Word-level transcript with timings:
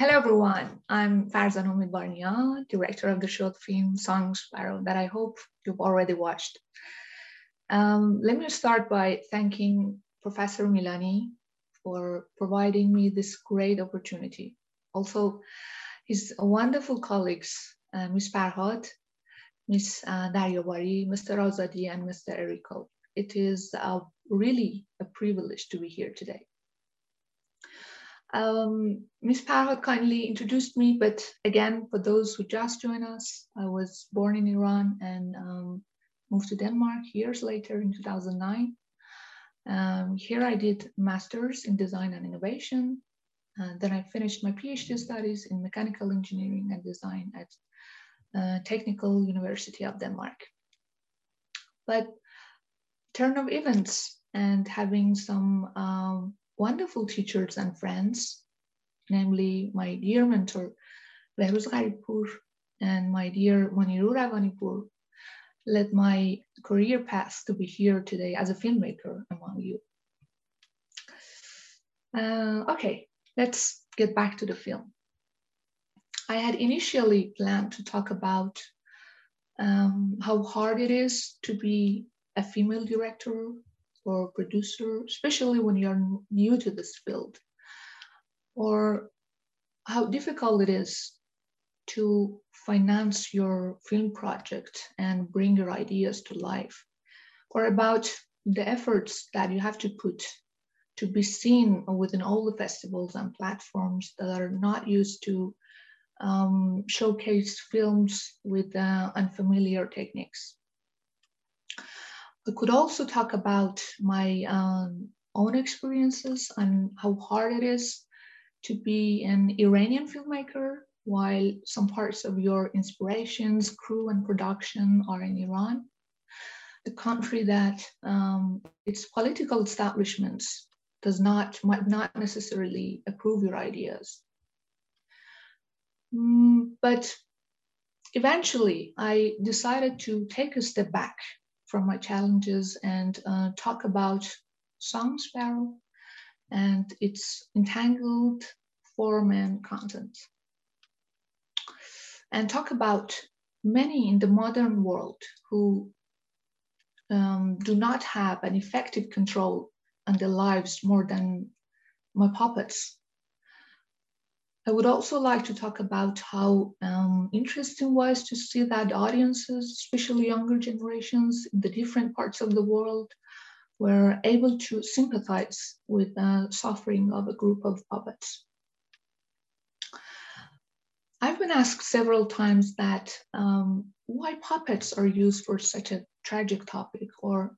Hello, 0.00 0.16
everyone. 0.16 0.80
I'm 0.88 1.28
Farzan 1.28 1.66
Omid 1.66 2.68
director 2.70 3.08
of 3.08 3.20
the 3.20 3.28
short 3.28 3.60
film 3.60 3.98
Song 3.98 4.34
Sparrow 4.34 4.80
that 4.84 4.96
I 4.96 5.04
hope 5.04 5.36
you've 5.66 5.82
already 5.82 6.14
watched. 6.14 6.58
Um, 7.68 8.18
let 8.22 8.38
me 8.38 8.48
start 8.48 8.88
by 8.88 9.20
thanking 9.30 10.00
Professor 10.22 10.66
Milani 10.66 11.32
for 11.84 12.28
providing 12.38 12.94
me 12.94 13.10
this 13.10 13.36
great 13.36 13.78
opportunity. 13.78 14.56
Also, 14.94 15.42
his 16.06 16.32
wonderful 16.38 17.00
colleagues, 17.00 17.76
uh, 17.92 18.08
Ms. 18.08 18.32
Farhad, 18.32 18.88
Ms. 19.68 20.02
Uh, 20.06 20.30
Mr. 20.32 21.36
Azadi, 21.36 21.92
and 21.92 22.08
Mr. 22.08 22.40
Eriko. 22.40 22.88
It 23.16 23.36
is 23.36 23.74
uh, 23.78 24.00
really 24.30 24.86
a 24.98 25.04
privilege 25.04 25.68
to 25.68 25.78
be 25.78 25.88
here 25.88 26.14
today. 26.16 26.46
Um, 28.32 29.04
Ms. 29.22 29.44
Kindly 29.46 30.26
introduced 30.26 30.76
me, 30.76 30.96
but 31.00 31.24
again, 31.44 31.86
for 31.90 31.98
those 31.98 32.34
who 32.34 32.44
just 32.44 32.80
join 32.80 33.02
us, 33.02 33.46
I 33.56 33.66
was 33.66 34.06
born 34.12 34.36
in 34.36 34.46
Iran 34.46 34.98
and 35.00 35.36
um, 35.36 35.82
moved 36.30 36.48
to 36.48 36.56
Denmark 36.56 37.04
years 37.12 37.42
later 37.42 37.80
in 37.80 37.92
2009. 37.92 38.76
Um, 39.68 40.16
here 40.16 40.44
I 40.44 40.54
did 40.54 40.90
master's 40.96 41.64
in 41.64 41.76
design 41.76 42.14
and 42.14 42.24
innovation. 42.24 43.02
Uh, 43.60 43.74
then 43.78 43.92
I 43.92 44.02
finished 44.12 44.44
my 44.44 44.52
PhD 44.52 44.98
studies 44.98 45.46
in 45.50 45.62
mechanical 45.62 46.12
engineering 46.12 46.70
and 46.72 46.82
design 46.82 47.32
at 47.36 47.48
uh, 48.38 48.58
Technical 48.64 49.24
University 49.24 49.84
of 49.84 49.98
Denmark. 49.98 50.40
But 51.86 52.06
turn 53.12 53.36
of 53.36 53.50
events 53.50 54.16
and 54.32 54.66
having 54.68 55.14
some 55.14 55.70
um, 55.74 56.34
wonderful 56.60 57.06
teachers 57.06 57.56
and 57.56 57.76
friends, 57.78 58.44
namely 59.08 59.70
my 59.72 59.94
dear 59.94 60.26
mentor, 60.26 60.72
Behruz 61.40 61.66
Gharibpour, 61.66 62.26
and 62.82 63.10
my 63.10 63.30
dear 63.30 63.70
Moniru 63.70 64.12
Ravanipour, 64.12 64.84
led 65.66 65.92
my 65.94 66.38
career 66.62 67.00
path 67.00 67.42
to 67.46 67.54
be 67.54 67.64
here 67.64 68.00
today 68.02 68.34
as 68.34 68.50
a 68.50 68.54
filmmaker 68.54 69.22
among 69.30 69.56
you. 69.58 69.78
Uh, 72.16 72.64
okay, 72.72 73.08
let's 73.38 73.82
get 73.96 74.14
back 74.14 74.36
to 74.38 74.46
the 74.46 74.54
film. 74.54 74.92
I 76.28 76.36
had 76.36 76.56
initially 76.56 77.32
planned 77.38 77.72
to 77.72 77.84
talk 77.84 78.10
about 78.10 78.60
um, 79.58 80.18
how 80.20 80.42
hard 80.42 80.78
it 80.80 80.90
is 80.90 81.38
to 81.42 81.54
be 81.54 82.06
a 82.36 82.42
female 82.42 82.84
director 82.84 83.52
or 84.04 84.32
producer, 84.32 85.02
especially 85.06 85.58
when 85.58 85.76
you're 85.76 86.02
new 86.30 86.58
to 86.58 86.70
this 86.70 87.00
field, 87.04 87.38
or 88.54 89.10
how 89.84 90.06
difficult 90.06 90.62
it 90.62 90.68
is 90.68 91.12
to 91.86 92.40
finance 92.52 93.34
your 93.34 93.78
film 93.88 94.12
project 94.12 94.78
and 94.98 95.30
bring 95.30 95.56
your 95.56 95.70
ideas 95.70 96.22
to 96.22 96.34
life, 96.34 96.84
or 97.50 97.66
about 97.66 98.10
the 98.46 98.66
efforts 98.66 99.28
that 99.34 99.52
you 99.52 99.60
have 99.60 99.78
to 99.78 99.88
put 99.88 100.24
to 100.96 101.06
be 101.06 101.22
seen 101.22 101.84
within 101.86 102.22
all 102.22 102.44
the 102.44 102.56
festivals 102.56 103.14
and 103.14 103.34
platforms 103.34 104.12
that 104.18 104.40
are 104.40 104.50
not 104.50 104.86
used 104.86 105.24
to 105.24 105.54
um, 106.20 106.84
showcase 106.88 107.58
films 107.72 108.34
with 108.44 108.76
uh, 108.76 109.10
unfamiliar 109.16 109.86
techniques. 109.86 110.56
I 112.50 112.52
could 112.52 112.70
also 112.70 113.04
talk 113.04 113.32
about 113.32 113.80
my 114.00 114.42
um, 114.48 115.10
own 115.36 115.54
experiences 115.54 116.50
and 116.56 116.90
how 116.98 117.14
hard 117.14 117.52
it 117.52 117.62
is 117.62 118.02
to 118.64 118.74
be 118.74 119.22
an 119.22 119.54
Iranian 119.60 120.08
filmmaker 120.08 120.78
while 121.04 121.52
some 121.64 121.86
parts 121.86 122.24
of 122.24 122.40
your 122.40 122.72
inspirations, 122.74 123.70
crew, 123.70 124.08
and 124.08 124.26
production 124.26 125.04
are 125.08 125.22
in 125.22 125.38
Iran, 125.38 125.84
the 126.84 126.90
country 126.90 127.44
that 127.44 127.86
um, 128.02 128.62
its 128.84 129.04
political 129.04 129.62
establishments 129.62 130.66
does 131.02 131.20
not, 131.20 131.60
might 131.62 131.86
not 131.86 132.16
necessarily 132.16 133.04
approve 133.06 133.44
your 133.44 133.56
ideas. 133.56 134.20
Mm, 136.12 136.72
but 136.82 137.14
eventually, 138.14 138.92
I 138.98 139.34
decided 139.40 140.00
to 140.00 140.26
take 140.28 140.56
a 140.56 140.62
step 140.62 140.90
back 140.90 141.14
from 141.70 141.86
my 141.86 141.96
challenges 141.96 142.76
and 142.82 143.20
uh, 143.24 143.50
talk 143.56 143.84
about 143.84 144.28
Song 144.78 145.18
Sparrow 145.18 145.74
and 146.50 146.92
its 147.00 147.48
entangled 147.54 148.42
form 148.96 149.30
and 149.30 149.62
content. 149.62 150.18
And 152.32 152.50
talk 152.50 152.72
about 152.72 153.16
many 153.62 154.08
in 154.08 154.18
the 154.18 154.26
modern 154.26 154.82
world 154.82 155.22
who 155.48 155.90
um, 157.10 157.58
do 157.58 157.76
not 157.76 158.02
have 158.02 158.42
an 158.42 158.56
effective 158.56 159.10
control 159.10 159.70
on 160.06 160.16
their 160.16 160.28
lives 160.28 160.82
more 160.82 161.06
than 161.08 161.50
my 162.14 162.28
puppets 162.34 162.98
I 164.66 164.72
would 164.72 164.86
also 164.86 165.18
like 165.18 165.44
to 165.44 165.54
talk 165.54 165.80
about 165.80 166.18
how 166.20 166.74
um, 166.82 167.30
interesting 167.32 167.94
was 167.94 168.24
to 168.24 168.36
see 168.36 168.64
that 168.64 168.92
audiences, 168.92 169.72
especially 169.72 170.26
younger 170.26 170.58
generations 170.58 171.48
in 171.52 171.60
the 171.60 171.70
different 171.70 172.14
parts 172.14 172.40
of 172.40 172.54
the 172.54 172.62
world, 172.62 173.10
were 173.78 174.20
able 174.24 174.58
to 174.58 174.82
sympathize 174.82 175.76
with 175.88 176.14
the 176.14 176.48
suffering 176.50 177.12
of 177.12 177.28
a 177.28 177.32
group 177.32 177.64
of 177.64 177.82
puppets. 177.88 178.44
I've 181.22 181.38
been 181.38 181.50
asked 181.50 181.82
several 181.82 182.26
times 182.26 182.76
that 182.76 183.16
um, 183.32 183.86
why 184.06 184.34
puppets 184.42 184.92
are 184.92 185.06
used 185.06 185.46
for 185.46 185.58
such 185.58 185.92
a 185.92 186.04
tragic 186.22 186.66
topic 186.66 187.08
or 187.22 187.56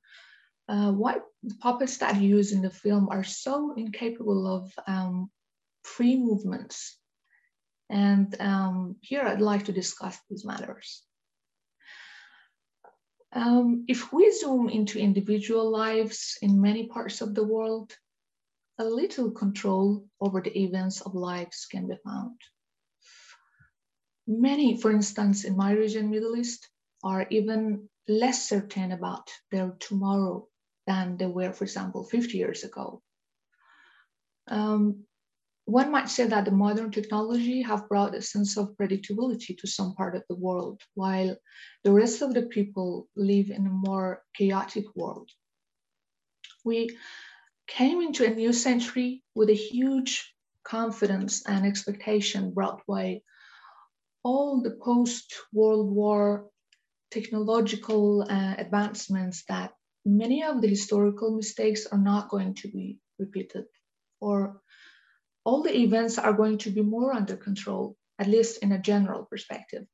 uh, 0.69 0.91
why 0.91 1.17
the 1.43 1.55
puppets 1.55 1.97
that 1.97 2.21
you 2.21 2.29
use 2.37 2.53
in 2.53 2.61
the 2.61 2.69
film 2.69 3.09
are 3.09 3.23
so 3.23 3.73
incapable 3.75 4.47
of 4.47 4.71
um, 4.87 5.29
free 5.83 6.17
movements. 6.17 6.97
And 7.89 8.35
um, 8.39 8.95
here 9.01 9.23
I'd 9.23 9.41
like 9.41 9.65
to 9.65 9.71
discuss 9.71 10.17
these 10.29 10.45
matters. 10.45 11.03
Um, 13.33 13.85
if 13.87 14.13
we 14.13 14.31
zoom 14.31 14.69
into 14.69 14.99
individual 14.99 15.71
lives 15.71 16.37
in 16.41 16.61
many 16.61 16.87
parts 16.87 17.21
of 17.21 17.33
the 17.33 17.43
world, 17.43 17.91
a 18.79 18.85
little 18.85 19.31
control 19.31 20.05
over 20.19 20.41
the 20.41 20.57
events 20.57 21.01
of 21.01 21.15
lives 21.15 21.67
can 21.69 21.87
be 21.87 21.95
found. 22.05 22.39
Many, 24.27 24.77
for 24.77 24.91
instance, 24.91 25.43
in 25.43 25.57
my 25.57 25.73
region, 25.73 26.09
Middle 26.09 26.35
East, 26.35 26.69
are 27.03 27.27
even 27.29 27.89
less 28.07 28.47
certain 28.47 28.91
about 28.91 29.29
their 29.51 29.75
tomorrow 29.79 30.47
than 30.87 31.17
they 31.17 31.25
were, 31.25 31.51
for 31.51 31.63
example, 31.63 32.03
50 32.03 32.37
years 32.37 32.63
ago. 32.63 33.01
Um, 34.47 35.05
one 35.65 35.91
might 35.91 36.09
say 36.09 36.27
that 36.27 36.45
the 36.45 36.51
modern 36.51 36.91
technology 36.91 37.61
have 37.61 37.87
brought 37.87 38.15
a 38.15 38.21
sense 38.21 38.57
of 38.57 38.75
predictability 38.75 39.57
to 39.57 39.67
some 39.67 39.95
part 39.95 40.15
of 40.15 40.23
the 40.27 40.35
world, 40.35 40.81
while 40.93 41.35
the 41.83 41.91
rest 41.91 42.21
of 42.21 42.33
the 42.33 42.43
people 42.43 43.07
live 43.15 43.49
in 43.49 43.65
a 43.65 43.69
more 43.69 44.23
chaotic 44.35 44.85
world. 44.95 45.29
We 46.65 46.97
came 47.67 48.01
into 48.01 48.25
a 48.25 48.35
new 48.35 48.51
century 48.51 49.23
with 49.35 49.49
a 49.49 49.53
huge 49.53 50.33
confidence 50.63 51.45
and 51.47 51.65
expectation 51.65 52.53
brought 52.53 52.81
by 52.87 53.21
all 54.23 54.61
the 54.61 54.71
post-World 54.71 55.91
War 55.91 56.49
technological 57.11 58.23
uh, 58.23 58.55
advancements 58.57 59.43
that 59.47 59.71
many 60.05 60.43
of 60.43 60.61
the 60.61 60.67
historical 60.67 61.35
mistakes 61.35 61.85
are 61.85 61.99
not 61.99 62.29
going 62.29 62.55
to 62.55 62.67
be 62.69 62.99
repeated 63.19 63.65
or 64.19 64.61
all 65.45 65.63
the 65.63 65.75
events 65.75 66.17
are 66.17 66.33
going 66.33 66.57
to 66.59 66.69
be 66.69 66.81
more 66.81 67.13
under 67.13 67.35
control, 67.35 67.95
at 68.19 68.27
least 68.27 68.63
in 68.63 68.71
a 68.71 68.79
general 68.79 69.25
perspective. 69.25 69.85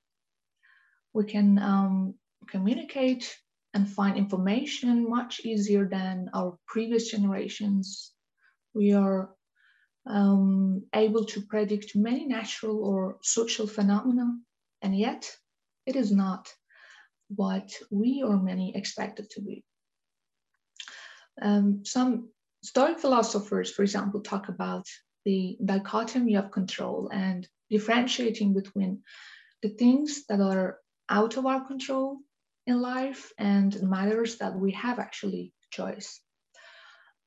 We 1.14 1.26
can 1.26 1.58
um, 1.60 2.16
communicate 2.48 3.36
and 3.74 3.90
find 3.90 4.18
information 4.18 5.10
much 5.10 5.42
easier 5.44 5.88
than 5.88 6.30
our 6.34 6.58
previous 6.68 7.12
generations. 7.12 8.14
We 8.74 8.94
are 8.94 9.30
um, 10.08 10.84
able 10.94 11.26
to 11.26 11.42
predict 11.42 11.96
many 11.96 12.26
natural 12.26 12.84
or 12.84 13.18
social 13.22 13.68
phenomena, 13.68 14.28
and 14.82 14.98
yet 14.98 15.30
it 15.86 15.96
is 15.96 16.12
not 16.12 16.52
what 17.36 17.72
we 17.92 18.24
or 18.24 18.38
many 18.38 18.76
expect 18.76 19.20
it 19.20 19.30
to 19.32 19.42
be. 19.42 19.64
Um, 21.42 21.86
some 21.86 22.30
Stoic 22.62 23.00
philosophers, 23.00 23.72
for 23.72 23.84
example, 23.84 24.20
talk 24.20 24.50
about 24.50 24.86
the 25.26 25.58
dichotomy 25.64 26.36
of 26.36 26.52
control 26.52 27.10
and 27.12 27.48
differentiating 27.70 28.54
between 28.54 29.02
the 29.62 29.70
things 29.70 30.26
that 30.28 30.40
are 30.40 30.80
out 31.10 31.38
of 31.38 31.46
our 31.46 31.66
control 31.66 32.20
in 32.66 32.82
life 32.82 33.32
and 33.38 33.82
matters 33.82 34.38
that 34.38 34.56
we 34.56 34.72
have 34.72 35.00
actually 35.00 35.54
choice. 35.72 36.22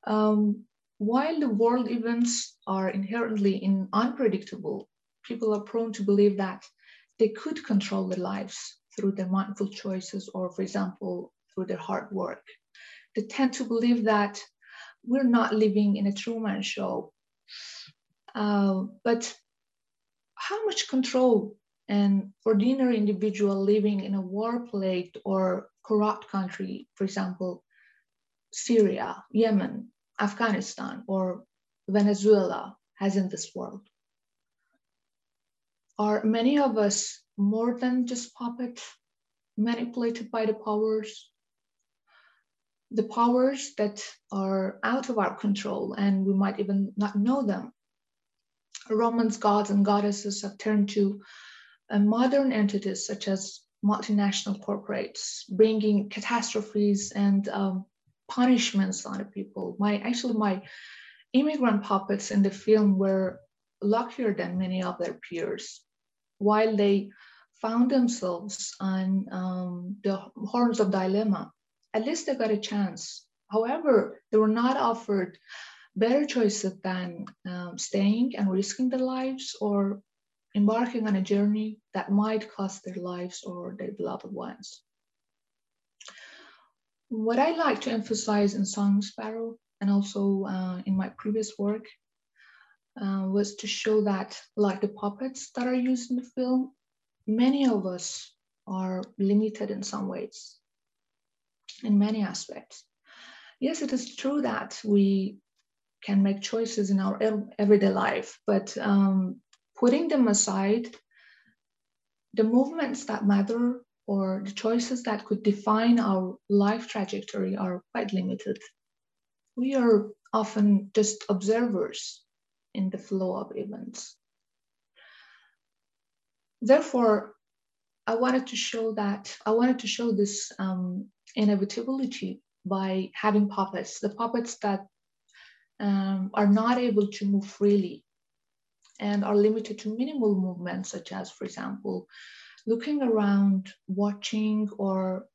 Um, 0.06 0.64
while 0.98 1.40
the 1.40 1.48
world 1.48 1.90
events 1.90 2.56
are 2.66 2.88
inherently 2.88 3.56
in 3.56 3.88
unpredictable, 3.92 4.88
people 5.24 5.54
are 5.54 5.62
prone 5.62 5.92
to 5.94 6.02
believe 6.02 6.36
that 6.36 6.64
they 7.18 7.28
could 7.28 7.64
control 7.64 8.08
their 8.08 8.18
lives 8.18 8.78
through 8.96 9.12
their 9.12 9.28
mindful 9.28 9.68
choices 9.68 10.28
or, 10.32 10.50
for 10.50 10.62
example, 10.62 11.32
through 11.54 11.66
their 11.66 11.76
hard 11.76 12.10
work. 12.12 12.44
They 13.14 13.22
tend 13.22 13.52
to 13.54 13.64
believe 13.64 14.04
that 14.04 14.40
we're 15.04 15.24
not 15.24 15.54
living 15.54 15.96
in 15.96 16.06
a 16.06 16.12
Truman 16.12 16.62
show. 16.62 17.12
Uh, 18.34 18.84
but 19.04 19.34
how 20.34 20.64
much 20.64 20.88
control 20.88 21.56
an 21.88 22.32
ordinary 22.44 22.96
individual 22.96 23.62
living 23.62 24.00
in 24.00 24.14
a 24.14 24.20
war-plagued 24.20 25.18
or 25.24 25.68
corrupt 25.84 26.28
country, 26.28 26.88
for 26.94 27.04
example, 27.04 27.64
Syria, 28.52 29.24
Yemen, 29.30 29.88
Afghanistan, 30.20 31.04
or 31.06 31.44
Venezuela 31.88 32.76
has 32.94 33.16
in 33.16 33.28
this 33.28 33.52
world? 33.54 33.82
Are 35.98 36.24
many 36.24 36.58
of 36.58 36.78
us 36.78 37.20
more 37.36 37.78
than 37.78 38.06
just 38.06 38.34
puppets 38.34 38.82
manipulated 39.56 40.30
by 40.30 40.46
the 40.46 40.54
powers? 40.54 41.30
The 42.90 43.04
powers 43.04 43.74
that 43.78 44.02
are 44.30 44.78
out 44.82 45.08
of 45.08 45.18
our 45.18 45.36
control 45.36 45.94
and 45.94 46.26
we 46.26 46.34
might 46.34 46.60
even 46.60 46.92
not 46.96 47.16
know 47.16 47.42
them. 47.42 47.72
Romans 48.90 49.36
gods 49.36 49.70
and 49.70 49.84
goddesses 49.84 50.42
have 50.42 50.58
turned 50.58 50.88
to 50.90 51.22
uh, 51.90 51.98
modern 51.98 52.52
entities 52.52 53.06
such 53.06 53.28
as 53.28 53.60
multinational 53.84 54.60
corporates, 54.60 55.48
bringing 55.48 56.08
catastrophes 56.08 57.12
and 57.12 57.48
um, 57.48 57.84
punishments 58.28 59.04
on 59.06 59.18
the 59.18 59.24
people. 59.24 59.76
My 59.78 59.98
actually 59.98 60.34
my 60.34 60.62
immigrant 61.32 61.82
puppets 61.82 62.30
in 62.30 62.42
the 62.42 62.50
film 62.50 62.98
were 62.98 63.40
luckier 63.80 64.34
than 64.34 64.58
many 64.58 64.82
of 64.82 64.98
their 64.98 65.14
peers. 65.14 65.80
While 66.38 66.76
they 66.76 67.10
found 67.60 67.90
themselves 67.90 68.74
on 68.80 69.26
um, 69.30 69.96
the 70.02 70.18
horns 70.36 70.80
of 70.80 70.90
dilemma, 70.90 71.52
at 71.94 72.04
least 72.04 72.26
they 72.26 72.34
got 72.34 72.50
a 72.50 72.56
chance. 72.56 73.24
However, 73.50 74.20
they 74.30 74.38
were 74.38 74.48
not 74.48 74.76
offered 74.76 75.38
better 75.94 76.24
choices 76.24 76.80
than 76.80 77.26
um, 77.46 77.78
staying 77.78 78.36
and 78.36 78.50
risking 78.50 78.88
their 78.88 79.00
lives 79.00 79.56
or 79.60 80.00
embarking 80.54 81.06
on 81.06 81.16
a 81.16 81.22
journey 81.22 81.78
that 81.94 82.10
might 82.10 82.52
cost 82.52 82.84
their 82.84 82.96
lives 82.96 83.42
or 83.44 83.74
their 83.78 83.92
beloved 83.92 84.32
ones. 84.32 84.82
What 87.08 87.38
I 87.38 87.52
like 87.52 87.82
to 87.82 87.90
emphasize 87.90 88.54
in 88.54 88.64
Song 88.64 89.02
Sparrow 89.02 89.56
and 89.80 89.90
also 89.90 90.44
uh, 90.44 90.82
in 90.86 90.96
my 90.96 91.10
previous 91.10 91.58
work 91.58 91.86
uh, 93.00 93.26
was 93.28 93.56
to 93.56 93.66
show 93.66 94.04
that, 94.04 94.40
like 94.56 94.80
the 94.80 94.88
puppets 94.88 95.50
that 95.56 95.66
are 95.66 95.74
used 95.74 96.10
in 96.10 96.16
the 96.16 96.30
film, 96.34 96.72
many 97.26 97.68
of 97.68 97.86
us 97.86 98.32
are 98.66 99.02
limited 99.18 99.70
in 99.70 99.82
some 99.82 100.08
ways, 100.08 100.56
in 101.82 101.98
many 101.98 102.22
aspects. 102.22 102.84
Yes, 103.60 103.82
it 103.82 103.92
is 103.92 104.16
true 104.16 104.42
that 104.42 104.80
we 104.84 105.38
can 106.04 106.22
make 106.22 106.40
choices 106.40 106.90
in 106.90 107.00
our 107.00 107.18
everyday 107.58 107.90
life, 107.90 108.38
but 108.46 108.76
um, 108.78 109.40
putting 109.76 110.08
them 110.08 110.28
aside, 110.28 110.94
the 112.34 112.44
movements 112.44 113.04
that 113.04 113.26
matter 113.26 113.82
or 114.06 114.42
the 114.44 114.50
choices 114.52 115.04
that 115.04 115.24
could 115.24 115.42
define 115.42 116.00
our 116.00 116.36
life 116.48 116.88
trajectory 116.88 117.56
are 117.56 117.82
quite 117.92 118.12
limited. 118.12 118.58
We 119.56 119.74
are 119.74 120.08
often 120.32 120.90
just 120.94 121.24
observers 121.28 122.22
in 122.74 122.90
the 122.90 122.98
flow 122.98 123.36
of 123.36 123.52
events. 123.54 124.16
Therefore, 126.60 127.34
I 128.06 128.16
wanted 128.16 128.48
to 128.48 128.56
show 128.56 128.92
that, 128.94 129.36
I 129.46 129.50
wanted 129.50 129.80
to 129.80 129.86
show 129.86 130.12
this 130.12 130.50
um, 130.58 131.08
inevitability 131.36 132.40
by 132.64 133.10
having 133.14 133.48
puppets, 133.48 134.00
the 134.00 134.10
puppets 134.10 134.56
that 134.58 134.86
um, 135.82 136.30
are 136.32 136.46
not 136.46 136.78
able 136.78 137.08
to 137.08 137.26
move 137.26 137.44
freely 137.46 138.04
and 139.00 139.24
are 139.24 139.36
limited 139.36 139.80
to 139.80 139.96
minimal 139.96 140.34
movements, 140.34 140.90
such 140.90 141.12
as, 141.12 141.30
for 141.30 141.44
example, 141.44 142.06
looking 142.66 143.02
around, 143.02 143.72
watching, 143.88 144.68
or 144.78 145.26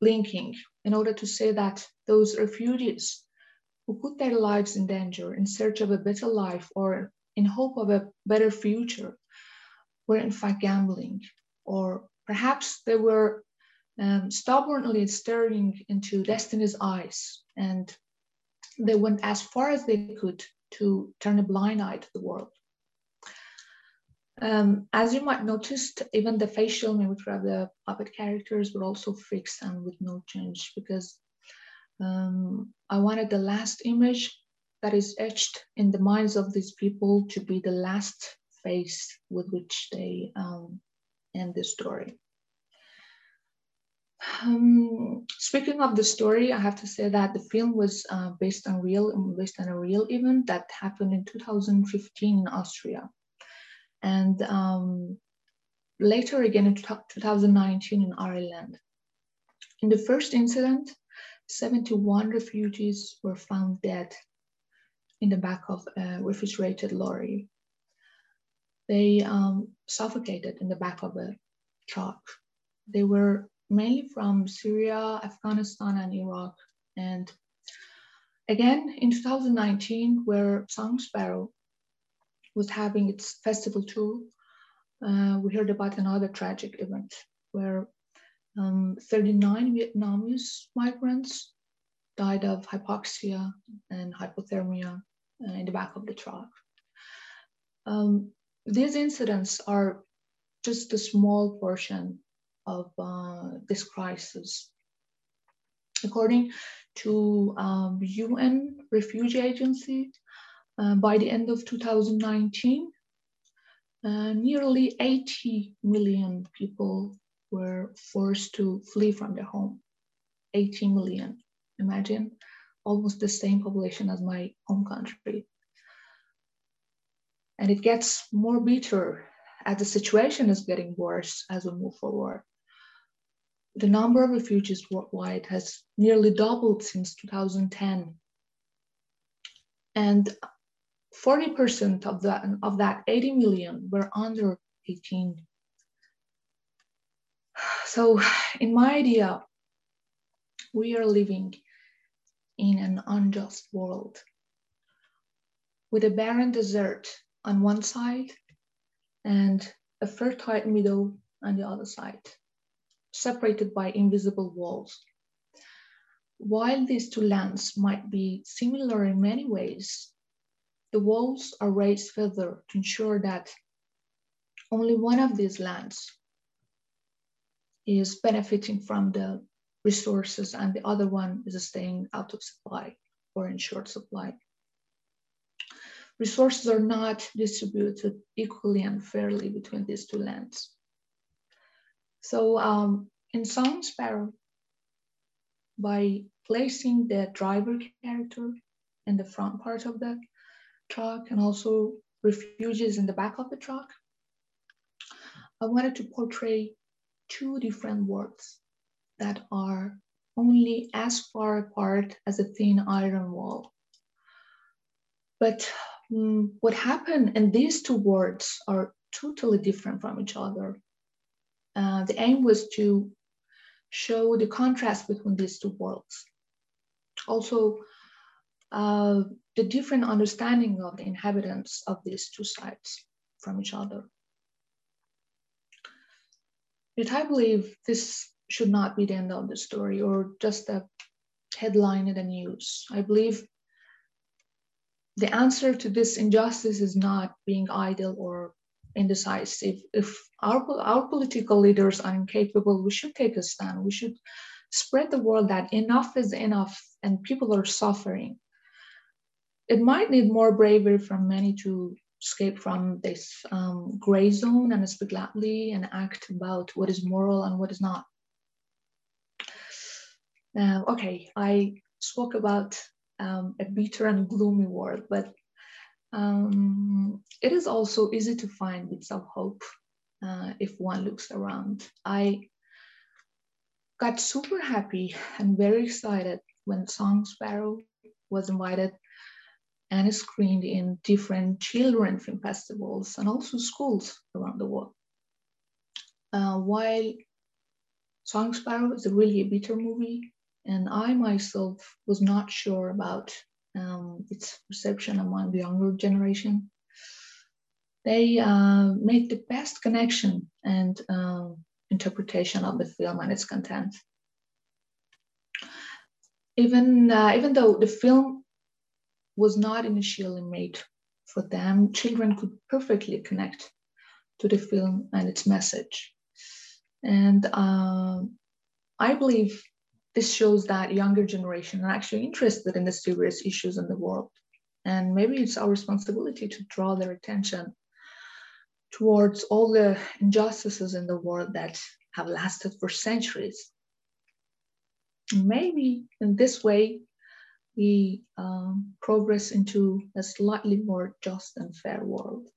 blinking, 0.00 0.54
in 0.84 0.94
order 0.94 1.12
to 1.12 1.26
say 1.26 1.50
that 1.52 1.86
those 2.06 2.38
refugees 2.38 3.24
who 3.86 3.98
put 3.98 4.16
their 4.16 4.38
lives 4.38 4.76
in 4.76 4.86
danger 4.86 5.34
in 5.34 5.44
search 5.44 5.80
of 5.80 5.90
a 5.90 5.98
better 5.98 6.28
life 6.28 6.70
or 6.76 7.10
in 7.36 7.44
hope 7.44 7.76
of 7.76 7.90
a 7.90 8.06
better 8.24 8.50
future 8.50 9.18
were 10.06 10.18
in 10.18 10.30
fact 10.30 10.60
gambling, 10.60 11.20
or 11.64 12.04
perhaps 12.26 12.80
they 12.86 12.96
were 12.96 13.42
um, 14.00 14.30
stubbornly 14.30 15.06
staring 15.06 15.80
into 15.88 16.22
destiny's 16.22 16.76
eyes 16.80 17.42
and 17.56 17.96
they 18.78 18.94
went 18.94 19.20
as 19.22 19.42
far 19.42 19.70
as 19.70 19.84
they 19.84 20.16
could 20.20 20.44
to 20.72 21.14
turn 21.20 21.38
a 21.38 21.42
blind 21.42 21.80
eye 21.80 21.98
to 21.98 22.08
the 22.14 22.20
world. 22.20 22.48
Um, 24.42 24.88
as 24.92 25.14
you 25.14 25.20
might 25.20 25.44
notice, 25.44 25.94
even 26.12 26.38
the 26.38 26.48
facial 26.48 26.94
mimicry 26.94 27.34
of 27.34 27.42
the 27.42 27.70
puppet 27.86 28.12
characters 28.16 28.74
were 28.74 28.82
also 28.82 29.12
fixed 29.12 29.62
and 29.62 29.84
with 29.84 29.94
no 30.00 30.24
change 30.26 30.72
because 30.74 31.16
um, 32.00 32.72
I 32.90 32.98
wanted 32.98 33.30
the 33.30 33.38
last 33.38 33.82
image 33.84 34.36
that 34.82 34.92
is 34.92 35.14
etched 35.18 35.64
in 35.76 35.90
the 35.90 36.00
minds 36.00 36.36
of 36.36 36.52
these 36.52 36.72
people 36.72 37.26
to 37.30 37.40
be 37.40 37.60
the 37.60 37.70
last 37.70 38.36
face 38.64 39.16
with 39.30 39.46
which 39.50 39.88
they 39.92 40.32
um, 40.34 40.80
end 41.34 41.54
the 41.54 41.62
story. 41.62 42.18
Um, 44.42 45.26
speaking 45.30 45.80
of 45.80 45.96
the 45.96 46.04
story, 46.04 46.52
I 46.52 46.58
have 46.58 46.80
to 46.80 46.86
say 46.86 47.08
that 47.08 47.34
the 47.34 47.40
film 47.40 47.76
was 47.76 48.06
uh, 48.10 48.30
based 48.40 48.66
on 48.66 48.80
real, 48.80 49.34
based 49.36 49.60
on 49.60 49.68
a 49.68 49.78
real 49.78 50.06
event 50.08 50.46
that 50.46 50.70
happened 50.80 51.12
in 51.12 51.24
2015 51.24 52.38
in 52.38 52.48
Austria. 52.48 53.08
And 54.02 54.40
um, 54.42 55.18
later 56.00 56.42
again 56.42 56.66
in 56.66 56.74
2019 56.74 58.02
in 58.02 58.12
Ireland. 58.18 58.78
In 59.82 59.88
the 59.88 59.98
first 59.98 60.34
incident, 60.34 60.90
71 61.48 62.30
refugees 62.30 63.16
were 63.22 63.36
found 63.36 63.82
dead 63.82 64.14
in 65.20 65.28
the 65.28 65.36
back 65.36 65.62
of 65.68 65.86
a 65.96 66.22
refrigerated 66.22 66.92
lorry. 66.92 67.48
They 68.88 69.22
um, 69.22 69.68
suffocated 69.88 70.58
in 70.60 70.68
the 70.68 70.76
back 70.76 71.02
of 71.02 71.16
a 71.16 71.36
truck. 71.88 72.20
They 72.92 73.02
were 73.02 73.48
mainly 73.70 74.08
from 74.12 74.46
Syria, 74.46 75.20
Afghanistan, 75.22 75.98
and 75.98 76.12
Iraq. 76.14 76.56
And 76.96 77.30
again, 78.48 78.96
in 78.98 79.10
2019, 79.10 80.22
where 80.24 80.66
Song 80.68 80.98
Sparrow 80.98 81.50
was 82.54 82.70
having 82.70 83.08
its 83.08 83.38
festival 83.42 83.82
tour, 83.82 84.20
uh, 85.04 85.38
we 85.42 85.54
heard 85.54 85.70
about 85.70 85.98
another 85.98 86.28
tragic 86.28 86.76
event 86.78 87.14
where 87.52 87.88
um, 88.58 88.96
39 89.10 89.76
Vietnamese 89.76 90.66
migrants 90.76 91.52
died 92.16 92.44
of 92.44 92.66
hypoxia 92.66 93.52
and 93.90 94.14
hypothermia 94.14 95.02
uh, 95.46 95.52
in 95.52 95.64
the 95.66 95.72
back 95.72 95.96
of 95.96 96.06
the 96.06 96.14
truck. 96.14 96.48
Um, 97.86 98.30
these 98.66 98.94
incidents 98.94 99.60
are 99.66 100.04
just 100.64 100.92
a 100.92 100.98
small 100.98 101.58
portion 101.58 102.20
of 102.66 102.92
uh, 102.98 103.58
this 103.68 103.84
crisis. 103.84 104.70
According 106.02 106.52
to 106.96 107.54
um, 107.56 107.98
UN 108.02 108.78
Refugee 108.92 109.40
Agency, 109.40 110.10
uh, 110.78 110.96
by 110.96 111.18
the 111.18 111.30
end 111.30 111.50
of 111.50 111.64
2019, 111.64 112.90
uh, 114.04 114.32
nearly 114.34 114.94
80 115.00 115.74
million 115.82 116.46
people 116.56 117.16
were 117.50 117.94
forced 118.12 118.54
to 118.56 118.82
flee 118.92 119.12
from 119.12 119.34
their 119.34 119.44
home. 119.44 119.80
80 120.52 120.88
million. 120.88 121.38
Imagine 121.78 122.32
almost 122.84 123.20
the 123.20 123.28
same 123.28 123.62
population 123.62 124.10
as 124.10 124.20
my 124.20 124.52
home 124.66 124.84
country. 124.84 125.46
And 127.58 127.70
it 127.70 127.80
gets 127.82 128.26
more 128.32 128.60
bitter 128.60 129.24
as 129.64 129.78
the 129.78 129.84
situation 129.84 130.50
is 130.50 130.62
getting 130.62 130.94
worse 130.96 131.44
as 131.50 131.64
we 131.64 131.72
move 131.72 131.94
forward. 131.96 132.42
The 133.76 133.88
number 133.88 134.22
of 134.22 134.30
refugees 134.30 134.86
worldwide 134.90 135.46
has 135.46 135.82
nearly 135.96 136.32
doubled 136.32 136.82
since 136.82 137.14
2010. 137.16 138.14
And 139.96 140.36
40% 141.24 142.06
of 142.06 142.22
that, 142.22 142.44
of 142.62 142.78
that 142.78 143.04
80 143.06 143.32
million 143.32 143.88
were 143.90 144.10
under 144.14 144.58
18. 144.88 145.36
So 147.86 148.20
in 148.60 148.74
my 148.74 148.94
idea, 148.94 149.44
we 150.72 150.96
are 150.96 151.06
living 151.06 151.54
in 152.58 152.78
an 152.78 153.02
unjust 153.06 153.68
world 153.72 154.22
with 155.90 156.04
a 156.04 156.10
barren 156.10 156.50
desert 156.50 157.08
on 157.44 157.60
one 157.60 157.82
side 157.82 158.30
and 159.24 159.72
a 160.00 160.06
fertile 160.06 160.66
meadow 160.66 161.16
on 161.42 161.56
the 161.56 161.66
other 161.66 161.84
side, 161.84 162.20
separated 163.14 163.72
by 163.72 163.90
invisible 163.90 164.50
walls. 164.50 165.00
While 166.38 166.84
these 166.84 167.08
two 167.10 167.22
lands 167.22 167.76
might 167.76 168.10
be 168.10 168.42
similar 168.44 169.04
in 169.04 169.20
many 169.20 169.44
ways, 169.46 170.10
the 170.92 170.98
walls 170.98 171.56
are 171.60 171.70
raised 171.70 172.10
further 172.10 172.62
to 172.68 172.78
ensure 172.78 173.20
that 173.20 173.52
only 174.70 174.96
one 174.96 175.20
of 175.20 175.36
these 175.36 175.60
lands 175.60 176.10
is 177.86 178.16
benefiting 178.16 178.80
from 178.80 179.12
the 179.12 179.44
resources 179.84 180.54
and 180.54 180.74
the 180.74 180.84
other 180.86 181.06
one 181.06 181.44
is 181.46 181.68
staying 181.68 182.08
out 182.12 182.34
of 182.34 182.42
supply 182.42 182.96
or 183.34 183.46
in 183.48 183.58
short 183.58 183.88
supply. 183.88 184.34
Resources 186.18 186.68
are 186.68 186.80
not 186.80 187.28
distributed 187.36 188.20
equally 188.36 188.82
and 188.82 189.04
fairly 189.04 189.48
between 189.48 189.84
these 189.84 190.06
two 190.06 190.18
lands. 190.18 190.70
So 192.24 192.58
um, 192.58 193.08
in 193.34 193.44
Song 193.44 193.82
Sparrow, 193.82 194.32
by 195.78 196.22
placing 196.46 197.06
the 197.06 197.28
driver 197.34 197.78
character 198.02 198.50
in 199.06 199.18
the 199.18 199.26
front 199.26 199.60
part 199.60 199.84
of 199.84 200.00
the 200.00 200.18
truck 200.88 201.30
and 201.30 201.38
also 201.38 201.92
refugees 202.22 202.96
in 202.96 203.04
the 203.04 203.12
back 203.12 203.38
of 203.38 203.50
the 203.50 203.58
truck, 203.58 203.90
I 205.60 205.66
wanted 205.66 205.96
to 205.96 206.04
portray 206.04 206.72
two 207.28 207.60
different 207.60 208.06
worlds 208.06 208.58
that 209.18 209.46
are 209.52 209.98
only 210.34 210.88
as 210.94 211.20
far 211.28 211.58
apart 211.58 212.16
as 212.26 212.40
a 212.40 212.44
thin 212.44 212.86
iron 212.88 213.32
wall. 213.32 213.70
But 215.38 215.70
um, 216.10 216.54
what 216.60 216.72
happened 216.72 217.36
in 217.36 217.50
these 217.50 217.82
two 217.82 217.96
worlds 217.96 218.60
are 218.66 218.94
totally 219.14 219.58
different 219.58 220.00
from 220.00 220.18
each 220.20 220.36
other. 220.36 220.80
Uh, 221.76 222.04
the 222.04 222.20
aim 222.20 222.42
was 222.42 222.68
to 222.68 223.10
show 223.90 224.36
the 224.36 224.46
contrast 224.46 225.08
between 225.08 225.36
these 225.36 225.58
two 225.58 225.74
worlds. 225.78 226.24
Also, 227.26 227.78
uh, 228.72 229.22
the 229.56 229.64
different 229.64 230.04
understanding 230.04 230.82
of 230.82 230.96
the 230.96 231.04
inhabitants 231.04 231.82
of 231.86 231.98
these 232.04 232.30
two 232.30 232.44
sides 232.44 233.04
from 233.38 233.60
each 233.60 233.74
other. 233.74 234.04
Yet 236.96 237.12
I 237.12 237.24
believe 237.24 237.76
this 237.86 238.28
should 238.48 238.70
not 238.70 238.96
be 238.96 239.06
the 239.06 239.14
end 239.14 239.32
of 239.32 239.48
the 239.48 239.56
story 239.56 240.00
or 240.00 240.32
just 240.40 240.68
a 240.68 240.84
headline 241.56 242.08
in 242.08 242.14
the 242.14 242.22
news. 242.22 242.86
I 242.90 243.02
believe 243.02 243.46
the 245.16 245.34
answer 245.34 245.74
to 245.74 245.88
this 245.88 246.16
injustice 246.16 246.80
is 246.80 246.96
not 246.96 247.34
being 247.46 247.70
idle 247.70 248.14
or 248.18 248.54
indecisive. 248.96 249.76
If 249.92 250.16
our, 250.42 250.64
our 250.80 251.08
political 251.08 251.60
leaders 251.60 252.00
are 252.00 252.14
incapable, 252.14 252.82
we 252.82 252.90
should 252.90 253.14
take 253.14 253.36
a 253.36 253.42
stand. 253.42 253.84
We 253.84 253.90
should 253.90 254.14
spread 254.70 255.10
the 255.10 255.18
word 255.18 255.48
that 255.48 255.72
enough 255.72 256.16
is 256.16 256.32
enough 256.32 256.80
and 257.02 257.22
people 257.22 257.54
are 257.54 257.64
suffering. 257.64 258.38
It 259.68 259.80
might 259.80 260.10
need 260.10 260.30
more 260.30 260.52
bravery 260.52 260.98
from 260.98 261.28
many 261.28 261.54
to 261.62 261.96
escape 262.20 262.58
from 262.58 263.00
this 263.02 263.44
um, 263.50 263.98
gray 263.98 264.30
zone 264.30 264.72
and 264.72 264.88
speak 264.88 265.12
loudly 265.12 265.72
and 265.72 265.88
act 265.92 266.30
about 266.30 266.70
what 266.74 266.90
is 266.90 267.04
moral 267.04 267.44
and 267.44 267.58
what 267.58 267.70
is 267.70 267.80
not. 267.80 268.04
Okay, 270.56 271.30
I 271.34 271.74
spoke 271.98 272.34
about 272.34 272.80
um, 273.18 273.54
a 273.60 273.64
bitter 273.64 274.06
and 274.06 274.28
gloomy 274.28 274.66
world, 274.66 275.02
but 275.08 275.32
um, 276.14 277.22
it 277.42 277.52
is 277.52 277.66
also 277.66 278.10
easy 278.12 278.36
to 278.36 278.48
find 278.48 278.88
bits 278.88 279.10
of 279.10 279.26
hope 279.26 279.62
uh, 280.24 280.52
if 280.60 280.76
one 280.78 281.04
looks 281.04 281.30
around. 281.32 281.86
I 282.04 282.48
got 283.98 284.20
super 284.20 284.60
happy 284.60 285.16
and 285.38 285.58
very 285.58 285.84
excited 285.84 286.38
when 286.64 286.86
Song 286.86 287.24
Sparrow 287.24 287.78
was 288.30 288.48
invited 288.48 288.92
and 289.90 290.14
screened 290.14 290.64
in 290.64 290.98
different 291.02 291.60
children 291.60 292.18
film 292.20 292.40
festivals 292.40 293.18
and 293.18 293.28
also 293.28 293.58
schools 293.58 294.20
around 294.36 294.60
the 294.60 294.66
world. 294.66 294.92
Uh, 296.32 296.58
while 296.58 297.12
Song 298.24 298.54
Sparrow 298.54 298.92
is 298.94 299.06
a 299.06 299.14
really 299.14 299.40
a 299.40 299.48
bitter 299.48 299.76
movie, 299.76 300.32
and 300.64 300.88
I 300.88 301.12
myself 301.14 301.96
was 302.06 302.22
not 302.22 302.50
sure 302.50 302.88
about 302.88 303.34
um, 303.78 304.24
its 304.30 304.58
reception 304.68 305.18
among 305.18 305.50
the 305.50 305.58
younger 305.58 305.92
generation. 305.92 306.70
They 308.04 308.38
uh, 308.38 308.92
made 309.00 309.30
the 309.30 309.42
best 309.48 309.82
connection 309.82 310.50
and 310.62 311.00
uh, 311.08 311.48
interpretation 311.90 312.64
of 312.64 312.78
the 312.78 312.84
film 312.84 313.20
and 313.20 313.32
its 313.32 313.44
content. 313.44 313.94
Even, 316.56 317.10
uh, 317.10 317.32
even 317.34 317.52
though 317.52 317.74
the 317.74 317.86
film 317.86 318.44
was 319.36 319.56
not 319.56 319.84
initially 319.84 320.42
made 320.42 320.78
for 321.26 321.42
them, 321.42 321.92
children 321.92 322.36
could 322.36 322.52
perfectly 322.68 323.18
connect 323.20 323.70
to 324.38 324.48
the 324.48 324.58
film 324.58 325.08
and 325.12 325.28
its 325.28 325.46
message. 325.46 326.12
And 327.02 327.44
uh, 327.52 328.20
I 328.98 329.14
believe 329.14 329.62
this 330.14 330.32
shows 330.32 330.66
that 330.66 330.94
younger 330.94 331.24
generation 331.24 331.84
are 331.84 331.90
actually 331.90 332.24
interested 332.24 332.76
in 332.76 332.84
the 332.84 332.92
serious 332.92 333.44
issues 333.44 333.78
in 333.78 333.88
the 333.88 333.96
world. 333.96 334.30
And 334.84 335.14
maybe 335.14 335.36
it's 335.38 335.56
our 335.56 335.68
responsibility 335.68 336.46
to 336.48 336.64
draw 336.64 336.94
their 336.94 337.10
attention 337.10 337.74
towards 338.92 339.42
all 339.44 339.72
the 339.72 339.98
injustices 340.20 340.94
in 340.94 341.06
the 341.06 341.16
world 341.16 341.54
that 341.54 341.80
have 342.12 342.28
lasted 342.28 342.74
for 342.78 342.88
centuries. 342.88 343.70
Maybe 345.34 346.04
in 346.20 346.36
this 346.36 346.62
way, 346.62 347.00
we 347.76 348.22
um, 348.36 348.94
progress 349.02 349.50
into 349.50 350.02
a 350.16 350.22
slightly 350.22 350.76
more 350.76 351.16
just 351.22 351.56
and 351.56 351.74
fair 351.74 352.04
world. 352.04 352.48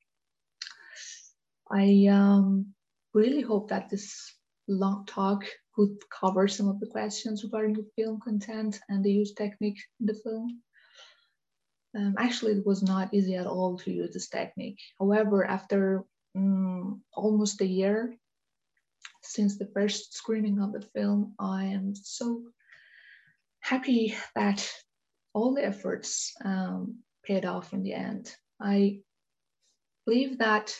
I 1.71 2.07
um, 2.11 2.67
really 3.13 3.41
hope 3.41 3.69
that 3.69 3.89
this 3.89 4.31
long 4.67 5.05
talk 5.05 5.45
could 5.77 5.95
cover 6.09 6.47
some 6.47 6.67
of 6.67 6.79
the 6.79 6.87
questions 6.87 7.43
regarding 7.43 7.73
the 7.75 7.87
film 7.95 8.19
content 8.19 8.79
and 8.89 9.03
the 9.03 9.11
use 9.11 9.33
technique 9.33 9.79
in 9.99 10.07
the 10.07 10.15
film. 10.15 10.61
Um, 11.95 12.15
actually, 12.17 12.53
it 12.53 12.65
was 12.65 12.81
not 12.81 13.13
easy 13.13 13.35
at 13.35 13.45
all 13.45 13.77
to 13.77 13.91
use 13.91 14.11
this 14.13 14.27
technique. 14.27 14.79
However, 14.99 15.45
after 15.45 16.03
um, 16.35 17.01
almost 17.13 17.61
a 17.61 17.65
year 17.65 18.15
since 19.21 19.57
the 19.57 19.69
first 19.73 20.15
screening 20.15 20.59
of 20.59 20.73
the 20.73 20.81
film, 20.81 21.35
I 21.39 21.65
am 21.65 21.93
so 21.95 22.43
happy 23.59 24.15
that 24.35 24.67
all 25.33 25.53
the 25.53 25.65
efforts 25.65 26.33
um, 26.43 26.99
paid 27.23 27.45
off 27.45 27.73
in 27.73 27.83
the 27.83 27.93
end. 27.93 28.33
I 28.59 29.01
believe 30.05 30.39
that 30.39 30.75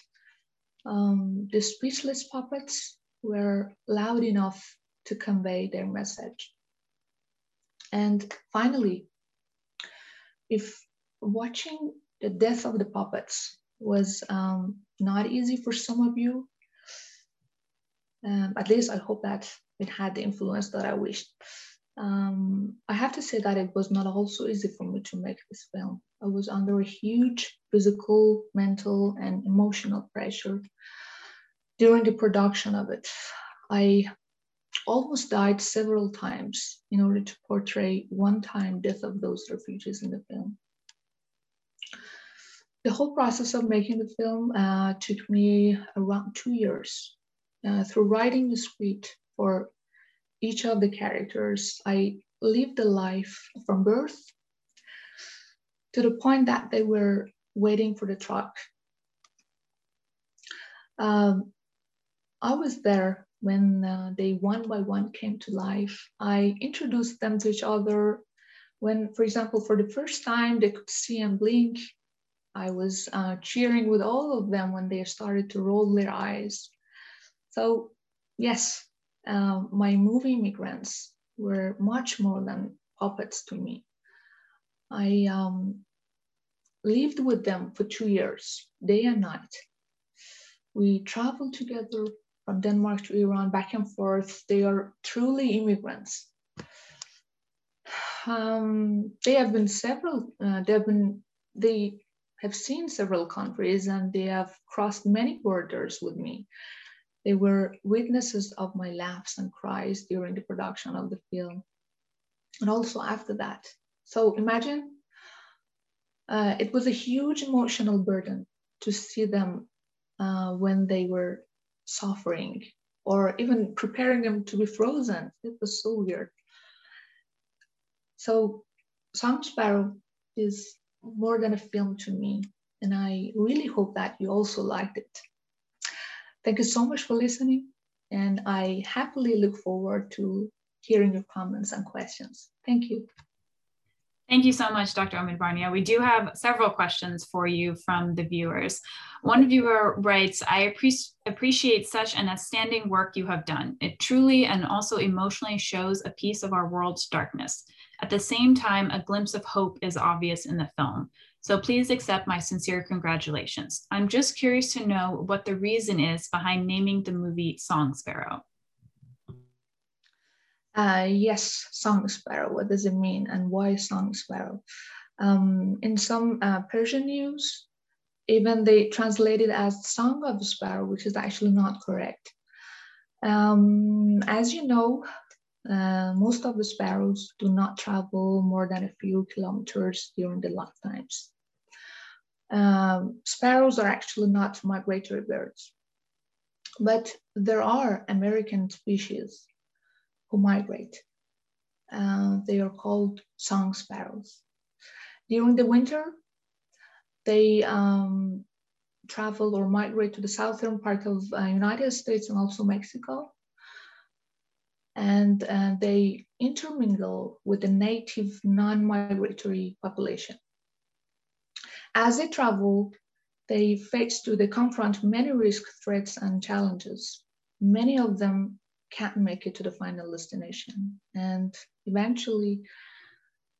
um, 0.85 1.47
the 1.51 1.61
speechless 1.61 2.23
puppets 2.23 2.97
were 3.21 3.73
loud 3.87 4.23
enough 4.23 4.75
to 5.07 5.15
convey 5.15 5.69
their 5.71 5.85
message. 5.85 6.53
And 7.91 8.33
finally, 8.53 9.07
if 10.49 10.79
watching 11.21 11.93
the 12.21 12.29
death 12.29 12.65
of 12.65 12.77
the 12.79 12.85
puppets 12.85 13.57
was 13.79 14.23
um, 14.29 14.77
not 14.99 15.27
easy 15.27 15.57
for 15.57 15.71
some 15.73 16.07
of 16.07 16.17
you, 16.17 16.47
um, 18.25 18.53
at 18.57 18.69
least 18.69 18.91
I 18.91 18.97
hope 18.97 19.23
that 19.23 19.51
it 19.79 19.89
had 19.89 20.15
the 20.15 20.23
influence 20.23 20.71
that 20.71 20.85
I 20.85 20.93
wished 20.93 21.27
um, 21.97 22.75
I 22.87 22.93
have 22.93 23.13
to 23.13 23.21
say 23.21 23.39
that 23.39 23.57
it 23.57 23.71
was 23.73 23.89
not 23.89 24.05
also 24.05 24.47
easy 24.47 24.69
for 24.77 24.83
me 24.83 25.01
to 25.01 25.17
make 25.17 25.39
this 25.49 25.67
film. 25.73 26.01
I 26.21 26.27
was 26.27 26.47
under 26.47 26.79
a 26.79 26.85
huge 26.85 27.57
physical, 27.71 28.43
mental, 28.53 29.15
and 29.19 29.45
emotional 29.45 30.09
pressure 30.13 30.61
during 31.79 32.03
the 32.03 32.11
production 32.11 32.75
of 32.75 32.91
it. 32.91 33.07
I 33.69 34.05
almost 34.87 35.29
died 35.29 35.61
several 35.61 36.09
times 36.09 36.79
in 36.91 37.01
order 37.01 37.21
to 37.21 37.37
portray 37.47 38.07
one-time 38.09 38.81
death 38.81 39.03
of 39.03 39.21
those 39.21 39.47
refugees 39.51 40.01
in 40.01 40.11
the 40.11 40.23
film. 40.29 40.57
The 42.83 42.91
whole 42.91 43.13
process 43.13 43.53
of 43.53 43.67
making 43.67 43.99
the 43.99 44.13
film 44.17 44.51
uh, 44.51 44.93
took 44.99 45.29
me 45.29 45.77
around 45.95 46.35
two 46.35 46.53
years. 46.53 47.17
Uh, 47.67 47.83
through 47.83 48.03
writing 48.03 48.49
the 48.49 48.55
script 48.55 49.17
for 49.35 49.69
each 50.41 50.65
of 50.65 50.79
the 50.79 50.89
characters. 50.89 51.81
I 51.85 52.17
lived 52.41 52.79
a 52.79 52.85
life 52.85 53.49
from 53.65 53.83
birth 53.83 54.17
to 55.93 56.01
the 56.01 56.11
point 56.11 56.45
that 56.45 56.69
they 56.71 56.83
were 56.83 57.29
waiting 57.55 57.95
for 57.95 58.05
the 58.05 58.15
truck. 58.15 58.55
Um, 60.99 61.51
I 62.41 62.53
was 62.53 62.81
there 62.83 63.26
when 63.41 63.83
uh, 63.83 64.11
they 64.17 64.33
one 64.33 64.67
by 64.67 64.79
one 64.79 65.11
came 65.11 65.39
to 65.39 65.51
life. 65.51 66.09
I 66.19 66.55
introduced 66.61 67.19
them 67.19 67.37
to 67.39 67.49
each 67.49 67.63
other 67.63 68.21
when, 68.79 69.13
for 69.13 69.23
example, 69.23 69.61
for 69.61 69.81
the 69.81 69.89
first 69.89 70.23
time 70.23 70.59
they 70.59 70.71
could 70.71 70.89
see 70.89 71.21
and 71.21 71.39
blink. 71.39 71.79
I 72.55 72.71
was 72.71 73.07
uh, 73.13 73.35
cheering 73.41 73.87
with 73.87 74.01
all 74.01 74.37
of 74.39 74.49
them 74.49 74.71
when 74.71 74.89
they 74.89 75.03
started 75.03 75.51
to 75.51 75.61
roll 75.61 75.93
their 75.93 76.09
eyes. 76.09 76.69
So, 77.51 77.91
yes, 78.37 78.83
uh, 79.27 79.61
my 79.71 79.95
movie 79.95 80.33
immigrants 80.33 81.13
were 81.37 81.75
much 81.79 82.19
more 82.19 82.43
than 82.43 82.77
puppets 82.99 83.45
to 83.45 83.55
me. 83.55 83.85
I 84.89 85.27
um, 85.29 85.81
lived 86.83 87.19
with 87.19 87.43
them 87.45 87.71
for 87.71 87.83
two 87.83 88.07
years, 88.07 88.67
day 88.83 89.03
and 89.05 89.21
night. 89.21 89.53
We 90.73 91.03
traveled 91.03 91.53
together 91.53 92.07
from 92.47 92.61
Denmark 92.61 93.03
to 93.03 93.13
Iran, 93.13 93.49
back 93.49 93.73
and 93.73 93.93
forth. 93.93 94.47
They 94.47 94.63
are 94.63 94.93
truly 95.03 95.49
immigrants. 95.59 96.29
Um, 98.25 99.11
they 99.25 99.33
have 99.33 99.51
been 99.51 99.67
several. 99.67 100.31
Uh, 100.39 100.63
they 100.63 100.73
have 100.73 100.85
been. 100.85 101.23
They 101.55 101.99
have 102.39 102.55
seen 102.55 102.87
several 102.87 103.25
countries 103.25 103.87
and 103.87 104.13
they 104.13 104.27
have 104.31 104.55
crossed 104.65 105.05
many 105.05 105.39
borders 105.43 105.99
with 106.01 106.15
me. 106.15 106.47
They 107.25 107.33
were 107.33 107.75
witnesses 107.83 108.53
of 108.57 108.75
my 108.75 108.91
laughs 108.91 109.37
and 109.39 109.51
cries 109.51 110.05
during 110.09 110.35
the 110.35 110.41
production 110.41 110.95
of 110.95 111.09
the 111.09 111.19
film, 111.31 111.63
and 112.61 112.69
also 112.69 113.01
after 113.01 113.33
that. 113.35 113.67
So 114.05 114.35
imagine 114.35 114.95
uh, 116.29 116.55
it 116.59 116.71
was 116.71 116.87
a 116.87 116.91
huge 117.07 117.43
emotional 117.43 117.97
burden 117.97 118.45
to 118.81 118.91
see 118.91 119.25
them 119.25 119.67
uh, 120.19 120.53
when 120.53 120.87
they 120.87 121.07
were 121.07 121.43
suffering 121.87 122.63
or 123.05 123.35
even 123.39 123.73
preparing 123.75 124.21
them 124.21 124.43
to 124.43 124.57
be 124.57 124.65
frozen. 124.65 125.31
It 125.43 125.55
was 125.61 125.81
so 125.81 125.95
weird. 125.95 126.29
So, 128.17 128.63
Song 129.15 129.41
Sparrow 129.43 129.95
is 130.35 130.75
more 131.01 131.39
than 131.39 131.53
a 131.53 131.57
film 131.57 131.97
to 131.97 132.11
me, 132.11 132.43
and 132.81 132.93
I 132.93 133.31
really 133.35 133.65
hope 133.65 133.95
that 133.95 134.17
you 134.19 134.29
also 134.29 134.61
liked 134.61 134.97
it. 134.97 135.21
Thank 136.43 136.57
you 136.57 136.63
so 136.63 136.85
much 136.85 137.03
for 137.03 137.15
listening, 137.15 137.69
and 138.11 138.41
I 138.45 138.83
happily 138.85 139.39
look 139.39 139.57
forward 139.57 140.11
to 140.11 140.51
hearing 140.81 141.13
your 141.13 141.25
comments 141.33 141.71
and 141.71 141.85
questions. 141.85 142.49
Thank 142.65 142.89
you. 142.89 143.07
Thank 144.29 144.43
you 144.43 144.51
so 144.51 144.69
much, 144.71 144.93
Dr. 144.93 145.15
Omidvarnia. 145.15 145.71
We 145.71 145.79
do 145.79 145.99
have 145.99 146.31
several 146.35 146.69
questions 146.69 147.25
for 147.31 147.47
you 147.47 147.75
from 147.85 148.13
the 148.13 148.25
viewers. 148.25 148.81
One 149.21 149.47
viewer 149.47 149.95
writes, 149.99 150.43
I 150.45 150.75
appreciate 151.25 151.87
such 151.87 152.17
an 152.17 152.27
outstanding 152.27 152.89
work 152.89 153.15
you 153.15 153.25
have 153.27 153.45
done. 153.45 153.77
It 153.79 153.99
truly 153.99 154.45
and 154.45 154.65
also 154.65 154.97
emotionally 154.97 155.57
shows 155.57 156.01
a 156.03 156.11
piece 156.11 156.43
of 156.43 156.51
our 156.51 156.67
world's 156.67 157.07
darkness. 157.07 157.63
At 158.01 158.09
the 158.09 158.19
same 158.19 158.53
time, 158.53 158.91
a 158.91 159.01
glimpse 159.01 159.33
of 159.33 159.45
hope 159.45 159.79
is 159.81 159.95
obvious 159.95 160.45
in 160.45 160.57
the 160.57 160.69
film. 160.77 161.09
So 161.39 161.57
please 161.57 161.89
accept 161.89 162.27
my 162.27 162.39
sincere 162.39 162.83
congratulations. 162.83 163.87
I'm 163.91 164.09
just 164.09 164.37
curious 164.37 164.73
to 164.73 164.85
know 164.85 165.23
what 165.25 165.45
the 165.45 165.55
reason 165.55 166.01
is 166.01 166.27
behind 166.27 166.67
naming 166.67 167.01
the 167.01 167.13
movie 167.13 167.57
Song 167.57 167.93
Sparrow. 167.93 168.43
Uh, 170.77 171.07
yes, 171.09 171.67
song 171.71 172.07
sparrow. 172.07 172.53
What 172.53 172.69
does 172.69 172.85
it 172.85 172.93
mean, 172.93 173.25
and 173.31 173.49
why 173.49 173.75
song 173.77 174.13
sparrow? 174.13 174.61
Um, 175.17 175.79
in 175.81 175.97
some 175.97 176.37
uh, 176.43 176.61
Persian 176.71 177.07
news, 177.07 177.65
even 178.27 178.63
they 178.63 178.89
translate 178.89 179.41
it 179.41 179.49
as 179.49 179.87
song 179.87 180.23
of 180.23 180.37
the 180.37 180.45
sparrow, 180.45 180.85
which 180.85 181.07
is 181.07 181.17
actually 181.17 181.49
not 181.49 181.81
correct. 181.81 182.31
Um, 183.23 184.21
as 184.27 184.53
you 184.53 184.67
know, 184.67 185.03
uh, 185.67 186.13
most 186.15 186.45
of 186.45 186.57
the 186.57 186.63
sparrows 186.63 187.33
do 187.39 187.49
not 187.49 187.79
travel 187.79 188.43
more 188.43 188.67
than 188.69 188.83
a 188.83 188.93
few 189.01 189.25
kilometers 189.33 190.11
during 190.15 190.41
their 190.41 190.51
lifetimes. 190.51 191.31
Um, 192.51 193.21
sparrows 193.25 193.79
are 193.79 193.87
actually 193.87 194.29
not 194.29 194.63
migratory 194.63 195.21
birds, 195.21 195.73
but 196.79 197.11
there 197.35 197.63
are 197.63 198.05
American 198.07 198.69
species 198.69 199.47
who 200.29 200.37
migrate. 200.37 201.01
Uh, 201.91 202.39
they 202.45 202.59
are 202.59 202.69
called 202.69 203.21
song 203.37 203.73
sparrows. 203.73 204.41
During 205.29 205.55
the 205.55 205.65
winter, 205.65 206.05
they 207.25 207.63
um, 207.63 208.45
travel 209.07 209.55
or 209.55 209.67
migrate 209.67 210.13
to 210.13 210.21
the 210.21 210.27
southern 210.27 210.79
part 210.79 211.05
of 211.05 211.23
uh, 211.33 211.45
United 211.45 211.91
States 211.91 212.29
and 212.29 212.37
also 212.37 212.63
Mexico. 212.63 213.31
And 214.95 215.43
uh, 215.43 215.75
they 215.79 216.25
intermingle 216.39 217.39
with 217.45 217.61
the 217.61 217.67
native 217.67 218.39
non-migratory 218.43 219.77
population. 219.81 220.37
As 221.93 222.17
they 222.17 222.27
travel, 222.27 222.93
they 223.47 223.77
face 223.77 224.21
to 224.23 224.35
they 224.35 224.47
confront 224.47 225.03
many 225.03 225.31
risk, 225.31 225.63
threats, 225.83 226.17
and 226.17 226.43
challenges. 226.43 227.23
Many 227.61 227.97
of 227.99 228.17
them 228.17 228.59
can't 228.91 229.17
make 229.17 229.45
it 229.45 229.55
to 229.55 229.63
the 229.63 229.71
final 229.71 230.11
destination. 230.11 230.99
And 231.13 231.53
eventually, 231.85 232.61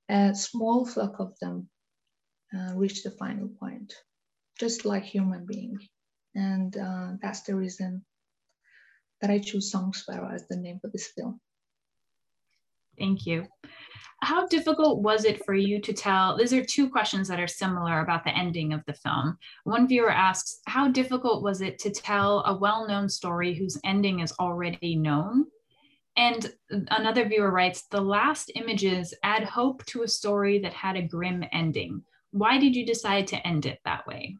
a 0.09 0.33
small 0.33 0.85
flock 0.85 1.19
of 1.19 1.37
them 1.39 1.69
uh, 2.57 2.73
reach 2.75 3.03
the 3.03 3.11
final 3.11 3.49
point, 3.59 3.93
just 4.59 4.85
like 4.85 5.03
human 5.03 5.45
being. 5.45 5.77
And 6.35 6.75
uh, 6.77 7.13
that's 7.21 7.41
the 7.41 7.55
reason 7.55 8.05
that 9.21 9.31
I 9.31 9.39
choose 9.39 9.71
Song 9.71 9.93
Sparrow 9.93 10.33
as 10.33 10.47
the 10.47 10.57
name 10.57 10.79
for 10.79 10.89
this 10.89 11.07
film. 11.15 11.39
Thank 12.97 13.25
you 13.25 13.47
how 14.21 14.47
difficult 14.47 15.01
was 15.01 15.25
it 15.25 15.45
for 15.45 15.53
you 15.53 15.79
to 15.81 15.93
tell? 15.93 16.37
These 16.37 16.53
are 16.53 16.63
two 16.63 16.89
questions 16.89 17.27
that 17.27 17.39
are 17.39 17.47
similar 17.47 18.01
about 18.01 18.23
the 18.23 18.35
ending 18.35 18.73
of 18.73 18.83
the 18.85 18.93
film. 18.93 19.37
One 19.63 19.87
viewer 19.87 20.11
asks, 20.11 20.59
How 20.65 20.87
difficult 20.87 21.43
was 21.43 21.61
it 21.61 21.77
to 21.79 21.91
tell 21.91 22.43
a 22.45 22.57
well 22.57 22.87
known 22.87 23.09
story 23.09 23.53
whose 23.53 23.79
ending 23.85 24.21
is 24.21 24.33
already 24.39 24.95
known? 24.95 25.45
And 26.15 26.51
another 26.69 27.27
viewer 27.27 27.51
writes, 27.51 27.83
The 27.83 28.01
last 28.01 28.51
images 28.55 29.13
add 29.23 29.43
hope 29.43 29.85
to 29.85 30.01
a 30.01 30.07
story 30.07 30.59
that 30.59 30.73
had 30.73 30.95
a 30.95 31.07
grim 31.07 31.45
ending. 31.51 32.03
Why 32.31 32.57
did 32.57 32.75
you 32.75 32.85
decide 32.85 33.27
to 33.27 33.47
end 33.47 33.67
it 33.67 33.79
that 33.85 34.07
way? 34.07 34.37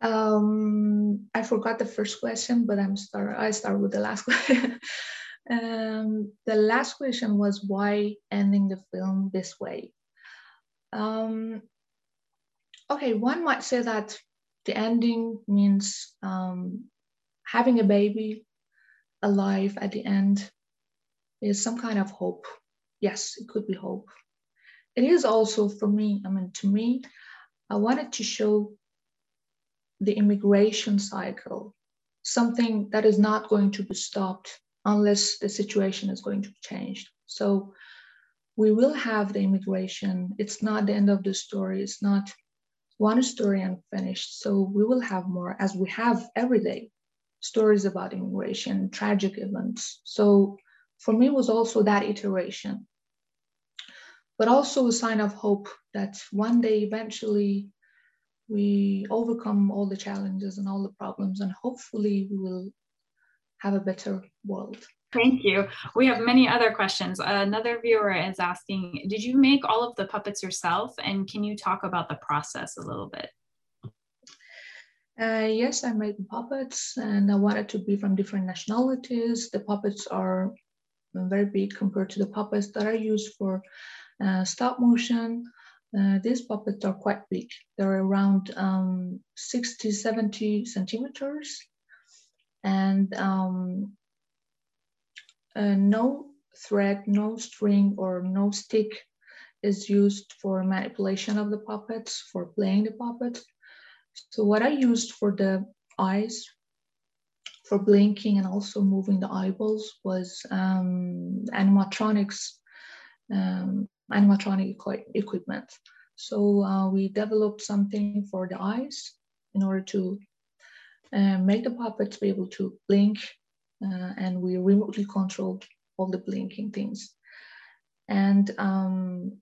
Um, 0.00 1.26
I 1.34 1.42
forgot 1.42 1.80
the 1.80 1.84
first 1.84 2.20
question, 2.20 2.64
but 2.64 2.78
I'm 2.78 2.96
start. 2.96 3.36
I 3.36 3.50
start 3.50 3.80
with 3.80 3.90
the 3.90 4.00
last 4.00 4.22
question. 4.24 4.78
Um, 5.50 6.32
the 6.44 6.54
last 6.54 6.94
question 6.94 7.38
was 7.38 7.64
why 7.64 8.16
ending 8.30 8.68
the 8.68 8.82
film 8.92 9.30
this 9.32 9.58
way? 9.58 9.92
Um, 10.92 11.62
okay, 12.90 13.14
one 13.14 13.44
might 13.44 13.62
say 13.62 13.80
that 13.82 14.18
the 14.66 14.76
ending 14.76 15.40
means 15.48 16.14
um, 16.22 16.84
having 17.46 17.80
a 17.80 17.84
baby 17.84 18.44
alive 19.22 19.78
at 19.80 19.92
the 19.92 20.04
end 20.04 20.50
is 21.40 21.62
some 21.62 21.80
kind 21.80 21.98
of 21.98 22.10
hope. 22.10 22.46
Yes, 23.00 23.34
it 23.38 23.48
could 23.48 23.66
be 23.66 23.74
hope. 23.74 24.08
It 24.96 25.04
is 25.04 25.24
also 25.24 25.68
for 25.68 25.86
me, 25.86 26.22
I 26.26 26.28
mean, 26.28 26.50
to 26.54 26.66
me, 26.66 27.02
I 27.70 27.76
wanted 27.76 28.12
to 28.14 28.24
show 28.24 28.72
the 30.00 30.12
immigration 30.12 30.98
cycle, 30.98 31.74
something 32.22 32.90
that 32.90 33.04
is 33.04 33.18
not 33.18 33.48
going 33.48 33.70
to 33.72 33.82
be 33.82 33.94
stopped 33.94 34.58
unless 34.84 35.38
the 35.38 35.48
situation 35.48 36.10
is 36.10 36.22
going 36.22 36.42
to 36.42 36.52
change. 36.62 37.10
So 37.26 37.74
we 38.56 38.72
will 38.72 38.94
have 38.94 39.32
the 39.32 39.40
immigration. 39.40 40.34
It's 40.38 40.62
not 40.62 40.86
the 40.86 40.92
end 40.92 41.10
of 41.10 41.22
the 41.22 41.34
story. 41.34 41.82
It's 41.82 42.02
not 42.02 42.32
one 42.96 43.22
story 43.22 43.62
and 43.62 43.78
finished. 43.94 44.40
So 44.40 44.60
we 44.60 44.84
will 44.84 45.00
have 45.00 45.28
more, 45.28 45.56
as 45.60 45.74
we 45.74 45.88
have 45.90 46.28
every 46.34 46.60
day, 46.60 46.90
stories 47.40 47.84
about 47.84 48.12
immigration, 48.12 48.90
tragic 48.90 49.38
events. 49.38 50.00
So 50.04 50.56
for 50.98 51.14
me, 51.14 51.30
was 51.30 51.48
also 51.48 51.84
that 51.84 52.02
iteration, 52.02 52.86
but 54.38 54.48
also 54.48 54.88
a 54.88 54.92
sign 54.92 55.20
of 55.20 55.32
hope 55.32 55.68
that 55.94 56.20
one 56.32 56.60
day 56.60 56.80
eventually 56.80 57.68
we 58.48 59.06
overcome 59.10 59.70
all 59.70 59.86
the 59.86 59.96
challenges 59.96 60.58
and 60.58 60.68
all 60.68 60.82
the 60.82 60.94
problems, 60.98 61.40
and 61.40 61.52
hopefully 61.52 62.26
we 62.30 62.36
will 62.36 62.68
have 63.60 63.74
a 63.74 63.80
better 63.80 64.22
world. 64.46 64.78
Thank 65.12 65.42
you. 65.42 65.66
We 65.96 66.06
have 66.06 66.20
many 66.20 66.48
other 66.48 66.72
questions. 66.72 67.18
Another 67.18 67.80
viewer 67.80 68.12
is 68.12 68.38
asking, 68.38 69.06
did 69.08 69.22
you 69.22 69.38
make 69.38 69.64
all 69.64 69.88
of 69.88 69.96
the 69.96 70.06
puppets 70.06 70.42
yourself? 70.42 70.94
And 71.02 71.26
can 71.26 71.42
you 71.42 71.56
talk 71.56 71.82
about 71.82 72.08
the 72.08 72.18
process 72.20 72.76
a 72.76 72.82
little 72.82 73.08
bit? 73.08 73.30
Uh, 75.20 75.48
yes, 75.50 75.82
I 75.82 75.92
made 75.92 76.28
puppets 76.28 76.96
and 76.96 77.32
I 77.32 77.36
wanted 77.36 77.68
to 77.70 77.78
be 77.78 77.96
from 77.96 78.14
different 78.14 78.46
nationalities. 78.46 79.50
The 79.50 79.60
puppets 79.60 80.06
are 80.06 80.52
very 81.14 81.46
big 81.46 81.74
compared 81.74 82.10
to 82.10 82.18
the 82.18 82.26
puppets 82.26 82.70
that 82.72 82.86
are 82.86 82.94
used 82.94 83.34
for 83.36 83.62
uh, 84.22 84.44
stop 84.44 84.78
motion. 84.78 85.44
Uh, 85.98 86.18
these 86.22 86.42
puppets 86.42 86.84
are 86.84 86.92
quite 86.92 87.22
big. 87.30 87.48
They're 87.78 88.02
around 88.02 88.52
um, 88.56 89.20
60, 89.36 89.90
70 89.90 90.66
centimeters 90.66 91.58
and 92.64 93.14
um, 93.14 93.92
uh, 95.56 95.74
no 95.74 96.26
thread, 96.56 97.04
no 97.06 97.36
string, 97.36 97.94
or 97.98 98.22
no 98.22 98.50
stick 98.50 99.06
is 99.62 99.88
used 99.88 100.34
for 100.40 100.62
manipulation 100.64 101.38
of 101.38 101.50
the 101.50 101.58
puppets, 101.58 102.28
for 102.32 102.46
playing 102.46 102.84
the 102.84 102.92
puppets. 102.92 103.44
So 104.30 104.44
what 104.44 104.62
I 104.62 104.68
used 104.68 105.12
for 105.12 105.32
the 105.32 105.64
eyes, 105.98 106.44
for 107.64 107.78
blinking 107.78 108.38
and 108.38 108.46
also 108.46 108.80
moving 108.80 109.20
the 109.20 109.30
eyeballs 109.30 109.98
was 110.04 110.40
um, 110.50 111.44
animatronics, 111.52 112.52
um, 113.32 113.88
animatronic 114.12 114.76
equipment. 115.14 115.70
So 116.16 116.62
uh, 116.64 116.88
we 116.90 117.08
developed 117.08 117.60
something 117.62 118.26
for 118.30 118.48
the 118.48 118.60
eyes 118.60 119.12
in 119.54 119.62
order 119.62 119.82
to 119.92 120.18
uh, 121.12 121.38
make 121.38 121.64
the 121.64 121.70
puppets 121.70 122.18
be 122.18 122.28
able 122.28 122.46
to 122.48 122.76
blink 122.88 123.18
uh, 123.84 124.12
and 124.16 124.40
we 124.40 124.56
remotely 124.56 125.04
controlled 125.04 125.64
all 125.96 126.10
the 126.10 126.18
blinking 126.18 126.70
things. 126.70 127.14
And 128.08 128.50
um, 128.58 129.38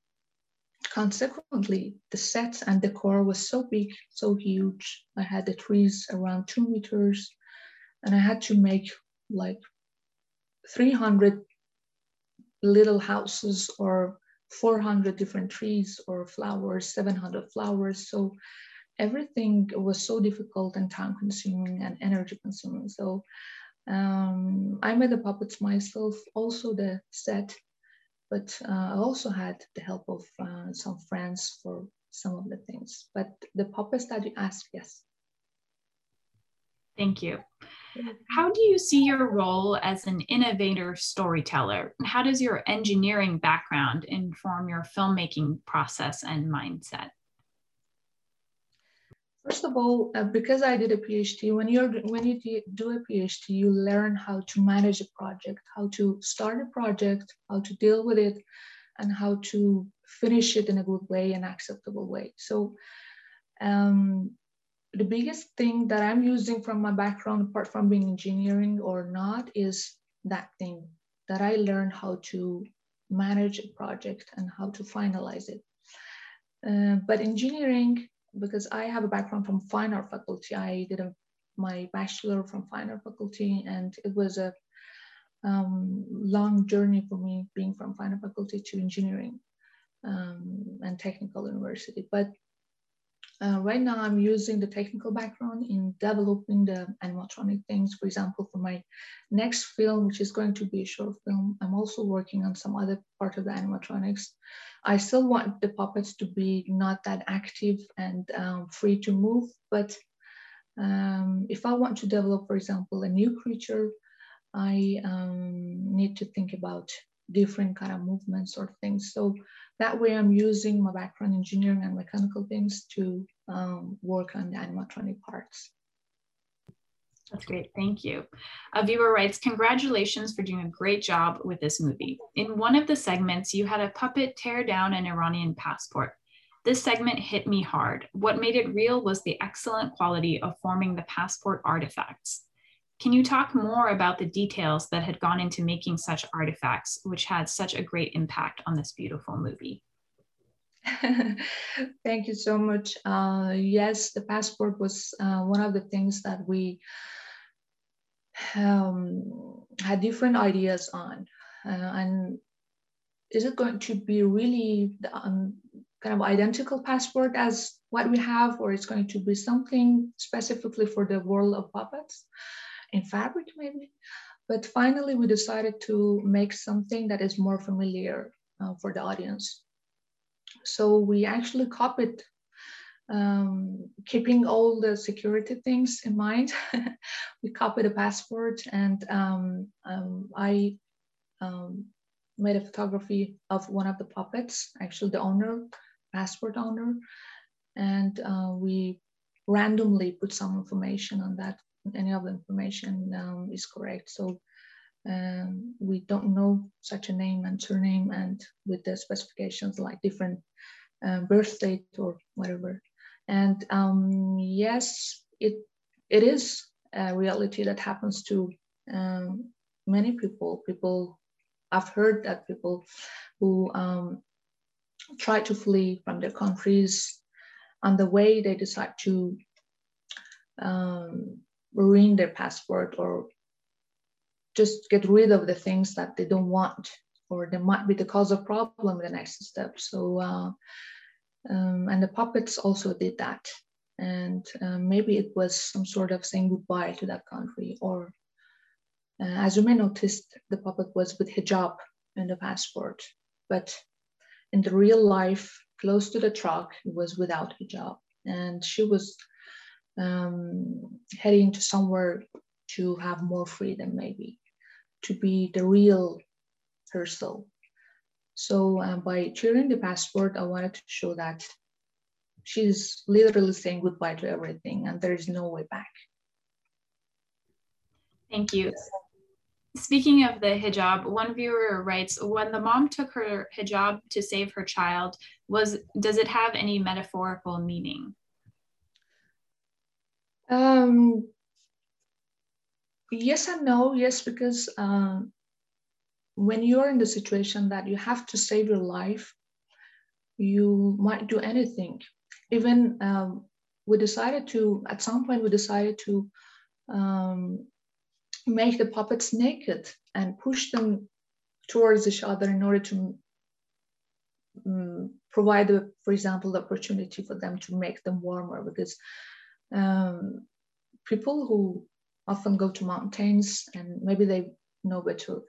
consequently, 0.90 1.96
the 2.10 2.16
set 2.16 2.62
and 2.66 2.82
decor 2.82 3.22
was 3.22 3.48
so 3.48 3.64
big, 3.64 3.94
so 4.10 4.34
huge. 4.34 5.04
I 5.16 5.22
had 5.22 5.46
the 5.46 5.54
trees 5.54 6.06
around 6.12 6.48
two 6.48 6.68
meters, 6.68 7.30
and 8.02 8.14
I 8.14 8.18
had 8.18 8.42
to 8.42 8.54
make 8.54 8.90
like 9.30 9.60
300 10.74 11.42
little 12.62 12.98
houses 12.98 13.70
or 13.78 14.18
400 14.50 15.16
different 15.16 15.50
trees 15.50 16.00
or 16.06 16.26
flowers, 16.26 16.92
700 16.92 17.50
flowers. 17.52 18.08
So 18.10 18.32
everything 18.98 19.70
was 19.74 20.02
so 20.02 20.20
difficult 20.20 20.76
and 20.76 20.90
time 20.90 21.16
consuming 21.18 21.82
and 21.82 21.96
energy 22.00 22.38
consuming. 22.42 22.88
So 22.88 23.24
um, 23.88 24.78
I 24.82 24.94
made 24.94 25.10
the 25.10 25.18
puppets 25.18 25.60
myself, 25.60 26.14
also 26.34 26.74
the 26.74 27.00
set, 27.10 27.54
but 28.30 28.56
uh, 28.68 28.94
I 28.94 28.96
also 28.96 29.30
had 29.30 29.62
the 29.74 29.82
help 29.82 30.04
of 30.08 30.24
uh, 30.40 30.72
some 30.72 30.98
friends 31.08 31.60
for 31.62 31.86
some 32.10 32.34
of 32.34 32.48
the 32.48 32.56
things. 32.56 33.06
But 33.14 33.30
the 33.54 33.66
puppets 33.66 34.06
that 34.06 34.24
you 34.24 34.32
asked, 34.36 34.68
yes. 34.72 35.02
Thank 36.96 37.22
you. 37.22 37.38
How 38.30 38.50
do 38.50 38.60
you 38.62 38.78
see 38.78 39.04
your 39.04 39.30
role 39.30 39.78
as 39.82 40.06
an 40.06 40.20
innovator 40.22 40.96
storyteller? 40.96 41.94
How 42.04 42.22
does 42.22 42.40
your 42.40 42.62
engineering 42.66 43.38
background 43.38 44.04
inform 44.04 44.68
your 44.68 44.84
filmmaking 44.96 45.64
process 45.66 46.22
and 46.24 46.46
mindset? 46.46 47.10
First 49.46 49.64
of 49.64 49.76
all, 49.76 50.10
uh, 50.16 50.24
because 50.24 50.62
I 50.62 50.76
did 50.76 50.90
a 50.90 50.96
PhD, 50.96 51.54
when 51.54 51.68
you're 51.68 51.88
when 51.88 52.26
you 52.26 52.62
do 52.74 52.90
a 52.90 53.00
PhD, 53.08 53.50
you 53.50 53.70
learn 53.70 54.16
how 54.16 54.40
to 54.40 54.60
manage 54.60 55.00
a 55.00 55.06
project, 55.16 55.60
how 55.76 55.88
to 55.92 56.18
start 56.20 56.60
a 56.60 56.66
project, 56.72 57.32
how 57.48 57.60
to 57.60 57.74
deal 57.76 58.04
with 58.04 58.18
it, 58.18 58.42
and 58.98 59.12
how 59.12 59.38
to 59.50 59.86
finish 60.20 60.56
it 60.56 60.68
in 60.68 60.78
a 60.78 60.82
good 60.82 61.06
way 61.08 61.32
and 61.34 61.44
acceptable 61.44 62.06
way. 62.06 62.34
So, 62.36 62.74
um, 63.60 64.32
the 64.94 65.04
biggest 65.04 65.46
thing 65.56 65.86
that 65.88 66.02
I'm 66.02 66.24
using 66.24 66.60
from 66.60 66.80
my 66.80 66.90
background, 66.90 67.42
apart 67.42 67.68
from 67.68 67.88
being 67.88 68.08
engineering 68.08 68.80
or 68.80 69.04
not, 69.04 69.50
is 69.54 69.94
that 70.24 70.48
thing 70.58 70.88
that 71.28 71.40
I 71.40 71.54
learned 71.54 71.92
how 71.92 72.18
to 72.30 72.66
manage 73.10 73.60
a 73.60 73.68
project 73.68 74.24
and 74.36 74.50
how 74.58 74.70
to 74.70 74.82
finalize 74.82 75.48
it. 75.48 75.62
Uh, 76.66 76.96
but 77.06 77.20
engineering 77.20 78.08
because 78.40 78.66
I 78.70 78.84
have 78.84 79.04
a 79.04 79.08
background 79.08 79.46
from 79.46 79.60
fine 79.60 79.92
art 79.92 80.10
faculty. 80.10 80.54
I 80.54 80.86
did 80.88 81.00
a, 81.00 81.12
my 81.56 81.88
bachelor 81.92 82.42
from 82.44 82.66
fine 82.70 82.90
art 82.90 83.02
faculty, 83.04 83.64
and 83.66 83.94
it 84.04 84.14
was 84.14 84.38
a 84.38 84.52
um, 85.44 86.04
long 86.10 86.66
journey 86.66 87.06
for 87.08 87.18
me 87.18 87.46
being 87.54 87.74
from 87.74 87.94
fine 87.94 88.12
art 88.12 88.22
faculty 88.22 88.62
to 88.64 88.80
engineering 88.80 89.38
um, 90.04 90.78
and 90.82 90.98
technical 90.98 91.46
university. 91.46 92.06
But 92.10 92.28
uh, 93.42 93.60
right 93.60 93.80
now, 93.80 93.96
I'm 93.98 94.18
using 94.18 94.60
the 94.60 94.66
technical 94.66 95.10
background 95.10 95.66
in 95.68 95.94
developing 96.00 96.64
the 96.64 96.86
animatronic 97.04 97.62
things. 97.66 97.94
For 97.94 98.06
example, 98.06 98.48
for 98.50 98.58
my 98.58 98.82
next 99.30 99.72
film, 99.76 100.06
which 100.06 100.22
is 100.22 100.32
going 100.32 100.54
to 100.54 100.64
be 100.64 100.82
a 100.82 100.86
short 100.86 101.16
film, 101.26 101.58
I'm 101.60 101.74
also 101.74 102.02
working 102.02 102.44
on 102.44 102.54
some 102.54 102.76
other 102.76 102.98
part 103.18 103.36
of 103.36 103.44
the 103.44 103.50
animatronics. 103.50 104.28
I 104.86 104.98
still 104.98 105.28
want 105.28 105.60
the 105.60 105.68
puppets 105.68 106.14
to 106.16 106.26
be 106.26 106.64
not 106.68 107.02
that 107.04 107.24
active 107.26 107.78
and 107.98 108.30
um, 108.36 108.68
free 108.70 109.00
to 109.00 109.12
move, 109.12 109.50
but 109.70 109.96
um, 110.78 111.46
if 111.48 111.66
I 111.66 111.72
want 111.72 111.98
to 111.98 112.06
develop, 112.06 112.46
for 112.46 112.56
example, 112.56 113.02
a 113.02 113.08
new 113.08 113.40
creature, 113.42 113.90
I 114.54 115.00
um, 115.04 115.96
need 115.96 116.16
to 116.18 116.24
think 116.26 116.52
about 116.52 116.88
different 117.32 117.76
kind 117.76 117.92
of 117.92 118.00
movements 118.00 118.56
or 118.56 118.76
things. 118.80 119.12
So 119.12 119.34
that 119.80 120.00
way 120.00 120.16
I'm 120.16 120.32
using 120.32 120.82
my 120.82 120.92
background 120.92 121.34
engineering 121.34 121.82
and 121.82 121.96
mechanical 121.96 122.46
things 122.48 122.86
to 122.94 123.26
um, 123.48 123.98
work 124.02 124.36
on 124.36 124.50
the 124.50 124.58
animatronic 124.58 125.20
parts. 125.20 125.72
That's 127.32 127.44
great. 127.44 127.70
Thank 127.74 128.04
you. 128.04 128.24
A 128.74 128.86
viewer 128.86 129.12
writes, 129.12 129.38
Congratulations 129.38 130.34
for 130.34 130.42
doing 130.42 130.66
a 130.66 130.70
great 130.70 131.02
job 131.02 131.40
with 131.44 131.60
this 131.60 131.80
movie. 131.80 132.18
In 132.36 132.56
one 132.56 132.76
of 132.76 132.86
the 132.86 132.94
segments, 132.94 133.52
you 133.52 133.66
had 133.66 133.80
a 133.80 133.90
puppet 133.90 134.36
tear 134.36 134.62
down 134.62 134.94
an 134.94 135.06
Iranian 135.06 135.54
passport. 135.56 136.12
This 136.64 136.82
segment 136.82 137.18
hit 137.18 137.46
me 137.46 137.62
hard. 137.62 138.08
What 138.12 138.40
made 138.40 138.54
it 138.54 138.72
real 138.74 139.02
was 139.02 139.22
the 139.22 139.40
excellent 139.40 139.94
quality 139.94 140.40
of 140.40 140.58
forming 140.60 140.94
the 140.94 141.02
passport 141.02 141.62
artifacts. 141.64 142.44
Can 143.00 143.12
you 143.12 143.22
talk 143.22 143.54
more 143.54 143.88
about 143.88 144.18
the 144.18 144.26
details 144.26 144.88
that 144.88 145.02
had 145.02 145.20
gone 145.20 145.38
into 145.38 145.62
making 145.62 145.98
such 145.98 146.24
artifacts, 146.32 147.00
which 147.04 147.26
had 147.26 147.48
such 147.48 147.74
a 147.74 147.82
great 147.82 148.12
impact 148.14 148.62
on 148.66 148.74
this 148.74 148.92
beautiful 148.92 149.36
movie? 149.36 149.82
Thank 152.04 152.28
you 152.28 152.34
so 152.34 152.56
much. 152.56 152.96
Uh, 153.04 153.52
yes, 153.54 154.12
the 154.12 154.22
passport 154.22 154.80
was 154.80 155.12
uh, 155.20 155.40
one 155.40 155.60
of 155.60 155.74
the 155.74 155.80
things 155.80 156.22
that 156.22 156.46
we 156.48 156.80
um, 158.54 159.64
had 159.80 160.00
different 160.00 160.36
ideas 160.36 160.90
on. 160.92 161.26
Uh, 161.64 161.70
and 161.70 162.38
is 163.30 163.44
it 163.44 163.56
going 163.56 163.78
to 163.80 163.94
be 163.94 164.22
really 164.22 164.92
um, 165.12 165.54
kind 166.02 166.14
of 166.14 166.22
identical 166.22 166.82
passport 166.82 167.32
as 167.34 167.74
what 167.90 168.10
we 168.10 168.18
have, 168.18 168.60
or 168.60 168.72
it's 168.72 168.86
going 168.86 169.08
to 169.08 169.18
be 169.18 169.34
something 169.34 170.12
specifically 170.16 170.86
for 170.86 171.04
the 171.04 171.20
world 171.20 171.54
of 171.54 171.72
puppets? 171.72 172.26
in 172.92 173.02
fabric 173.02 173.48
maybe. 173.56 173.90
But 174.48 174.64
finally, 174.64 175.14
we 175.14 175.26
decided 175.26 175.80
to 175.82 176.22
make 176.24 176.52
something 176.52 177.08
that 177.08 177.20
is 177.20 177.38
more 177.38 177.58
familiar 177.58 178.32
uh, 178.60 178.74
for 178.80 178.92
the 178.92 179.00
audience. 179.00 179.62
So 180.64 180.98
we 180.98 181.24
actually 181.24 181.66
copied, 181.66 182.22
um, 183.08 183.88
keeping 184.04 184.46
all 184.46 184.80
the 184.80 184.96
security 184.96 185.54
things 185.56 186.00
in 186.04 186.16
mind. 186.16 186.52
we 187.42 187.50
copied 187.50 187.86
a 187.86 187.90
passport 187.90 188.62
and 188.72 189.04
um, 189.10 189.68
um, 189.84 190.28
I 190.36 190.76
um, 191.40 191.86
made 192.38 192.56
a 192.56 192.60
photography 192.60 193.36
of 193.50 193.68
one 193.68 193.86
of 193.86 193.98
the 193.98 194.04
puppets, 194.04 194.72
actually 194.80 195.10
the 195.10 195.20
owner, 195.20 195.66
passport 196.12 196.56
owner. 196.56 196.96
And 197.76 198.18
uh, 198.20 198.52
we 198.54 199.00
randomly 199.46 200.12
put 200.12 200.32
some 200.32 200.56
information 200.56 201.20
on 201.20 201.36
that 201.36 201.60
any 201.94 202.12
of 202.12 202.24
the 202.24 202.30
information 202.30 203.12
um, 203.14 203.48
is 203.52 203.66
correct. 203.66 204.10
So 204.10 204.40
um, 205.08 205.74
we 205.78 206.00
don't 206.00 206.34
know 206.34 206.68
such 206.80 207.08
a 207.08 207.12
name 207.12 207.44
and 207.44 207.62
surname 207.62 208.10
and 208.10 208.44
with 208.66 208.82
the 208.84 208.96
specifications 208.96 209.78
like 209.78 210.02
different 210.02 210.40
um, 211.06 211.26
birth 211.26 211.58
date 211.60 211.86
or 211.98 212.16
whatever. 212.34 212.82
And 213.28 213.64
um, 213.70 214.38
yes, 214.38 215.20
it 215.40 215.54
it 216.08 216.22
is 216.22 216.66
a 216.92 217.16
reality 217.16 217.64
that 217.64 217.80
happens 217.80 218.22
to 218.24 218.52
um, 218.92 219.50
many 219.86 220.12
people. 220.12 220.62
People, 220.66 221.18
I've 221.72 221.88
heard 221.88 222.24
that 222.24 222.46
people 222.46 222.86
who 223.40 223.70
um, 223.74 224.22
try 225.18 225.40
to 225.40 225.54
flee 225.54 226.02
from 226.04 226.20
their 226.20 226.30
countries 226.30 227.18
on 227.82 227.96
the 227.96 228.06
way 228.06 228.40
they 228.40 228.54
decide 228.54 228.94
to 229.00 229.36
um, 230.60 231.40
ruin 231.74 232.16
their 232.16 232.28
passport 232.28 232.96
or 232.98 233.28
just 234.56 234.88
get 234.88 235.04
rid 235.04 235.30
of 235.30 235.46
the 235.46 235.54
things 235.54 235.94
that 235.94 236.16
they 236.16 236.24
don't 236.24 236.48
want 236.48 236.90
or 237.28 237.48
they 237.50 237.58
might 237.58 237.86
be 237.86 237.94
the 237.94 238.04
cause 238.04 238.32
of 238.32 238.46
problem 238.46 239.00
in 239.00 239.12
the 239.12 239.16
next 239.16 239.44
step 239.44 239.78
so 239.78 240.18
uh, 240.18 240.50
um, 241.50 241.88
and 241.88 242.02
the 242.02 242.08
puppets 242.08 242.58
also 242.58 242.94
did 242.94 243.18
that. 243.18 243.46
And 243.98 244.46
uh, 244.60 244.78
maybe 244.78 245.16
it 245.16 245.32
was 245.34 245.54
some 245.54 245.86
sort 245.86 246.12
of 246.12 246.26
saying 246.26 246.50
goodbye 246.50 246.92
to 246.92 247.06
that 247.06 247.26
country 247.26 247.78
or 247.80 248.10
uh, 249.18 249.24
as 249.24 249.56
you 249.56 249.62
may 249.62 249.72
notice 249.72 250.22
the 250.50 250.58
puppet 250.58 250.88
was 250.94 251.18
with 251.18 251.30
hijab 251.34 251.76
in 252.16 252.26
the 252.26 252.36
passport. 252.36 253.00
But 253.48 253.74
in 254.52 254.60
the 254.60 254.76
real 254.76 255.02
life 255.02 255.58
close 255.80 256.10
to 256.10 256.18
the 256.18 256.30
truck 256.30 256.74
it 256.84 256.94
was 256.94 257.16
without 257.16 257.54
hijab. 257.60 257.96
And 258.26 258.62
she 258.62 258.82
was 258.82 259.16
um, 259.98 261.00
heading 261.18 261.52
to 261.52 261.60
somewhere 261.60 262.22
to 262.76 262.96
have 262.96 263.22
more 263.22 263.46
freedom, 263.46 263.92
maybe 263.94 264.38
to 265.02 265.14
be 265.14 265.50
the 265.54 265.64
real 265.64 266.18
herself. 266.90 267.44
So 268.36 268.80
uh, 268.82 268.96
by 268.98 269.30
cheering 269.30 269.68
the 269.68 269.78
passport, 269.78 270.36
I 270.36 270.42
wanted 270.42 270.74
to 270.74 270.82
show 270.86 271.14
that 271.14 271.48
she's 272.44 273.02
literally 273.08 273.54
saying 273.54 273.80
goodbye 273.80 274.14
to 274.16 274.28
everything 274.28 274.86
and 274.86 275.00
there 275.00 275.14
is 275.14 275.26
no 275.26 275.48
way 275.48 275.64
back. 275.70 275.90
Thank 278.30 278.52
you. 278.52 278.72
Speaking 279.76 280.24
of 280.24 280.40
the 280.40 280.48
hijab, 280.48 281.06
one 281.06 281.34
viewer 281.34 281.82
writes, 281.82 282.22
when 282.22 282.52
the 282.52 282.60
mom 282.60 282.90
took 282.90 283.12
her 283.14 283.48
hijab 283.56 284.00
to 284.10 284.22
save 284.22 284.52
her 284.52 284.64
child, 284.64 285.16
was 285.48 285.78
does 285.98 286.18
it 286.18 286.28
have 286.28 286.54
any 286.54 286.78
metaphorical 286.78 287.58
meaning? 287.58 288.14
Um, 290.50 291.26
yes 293.10 293.48
and 293.48 293.64
no. 293.64 293.94
Yes, 293.94 294.22
because 294.22 294.68
um, 294.76 295.32
when 296.36 296.62
you're 296.62 296.90
in 296.90 296.98
the 296.98 297.06
situation 297.06 297.70
that 297.70 297.88
you 297.88 297.96
have 297.96 298.26
to 298.26 298.36
save 298.36 298.68
your 298.68 298.78
life, 298.78 299.34
you 300.38 300.96
might 300.98 301.26
do 301.26 301.38
anything. 301.38 302.00
Even 302.50 302.98
um, 303.00 303.46
we 303.86 303.98
decided 303.98 304.46
to, 304.48 304.84
at 304.88 305.02
some 305.02 305.26
point, 305.26 305.42
we 305.42 305.48
decided 305.48 305.98
to 306.04 306.30
um, 306.92 307.66
make 308.46 308.78
the 308.78 308.86
puppets 308.86 309.32
naked 309.32 309.90
and 310.14 310.38
push 310.38 310.70
them 310.70 311.08
towards 311.68 312.06
each 312.06 312.22
other 312.22 312.48
in 312.48 312.62
order 312.62 312.80
to 312.80 313.18
um, 314.66 315.14
provide, 315.32 315.68
for 316.04 316.12
example, 316.12 316.52
the 316.52 316.60
opportunity 316.60 317.22
for 317.22 317.34
them 317.34 317.58
to 317.58 317.76
make 317.76 318.04
them 318.04 318.20
warmer 318.20 318.62
because 318.62 318.96
um, 319.74 320.46
people 321.06 321.46
who 321.46 321.86
often 322.28 322.56
go 322.56 322.70
to 322.70 322.84
mountains 322.84 323.64
and 323.74 324.02
maybe 324.02 324.26
they 324.26 324.50
know 324.84 325.00
better. 325.00 325.40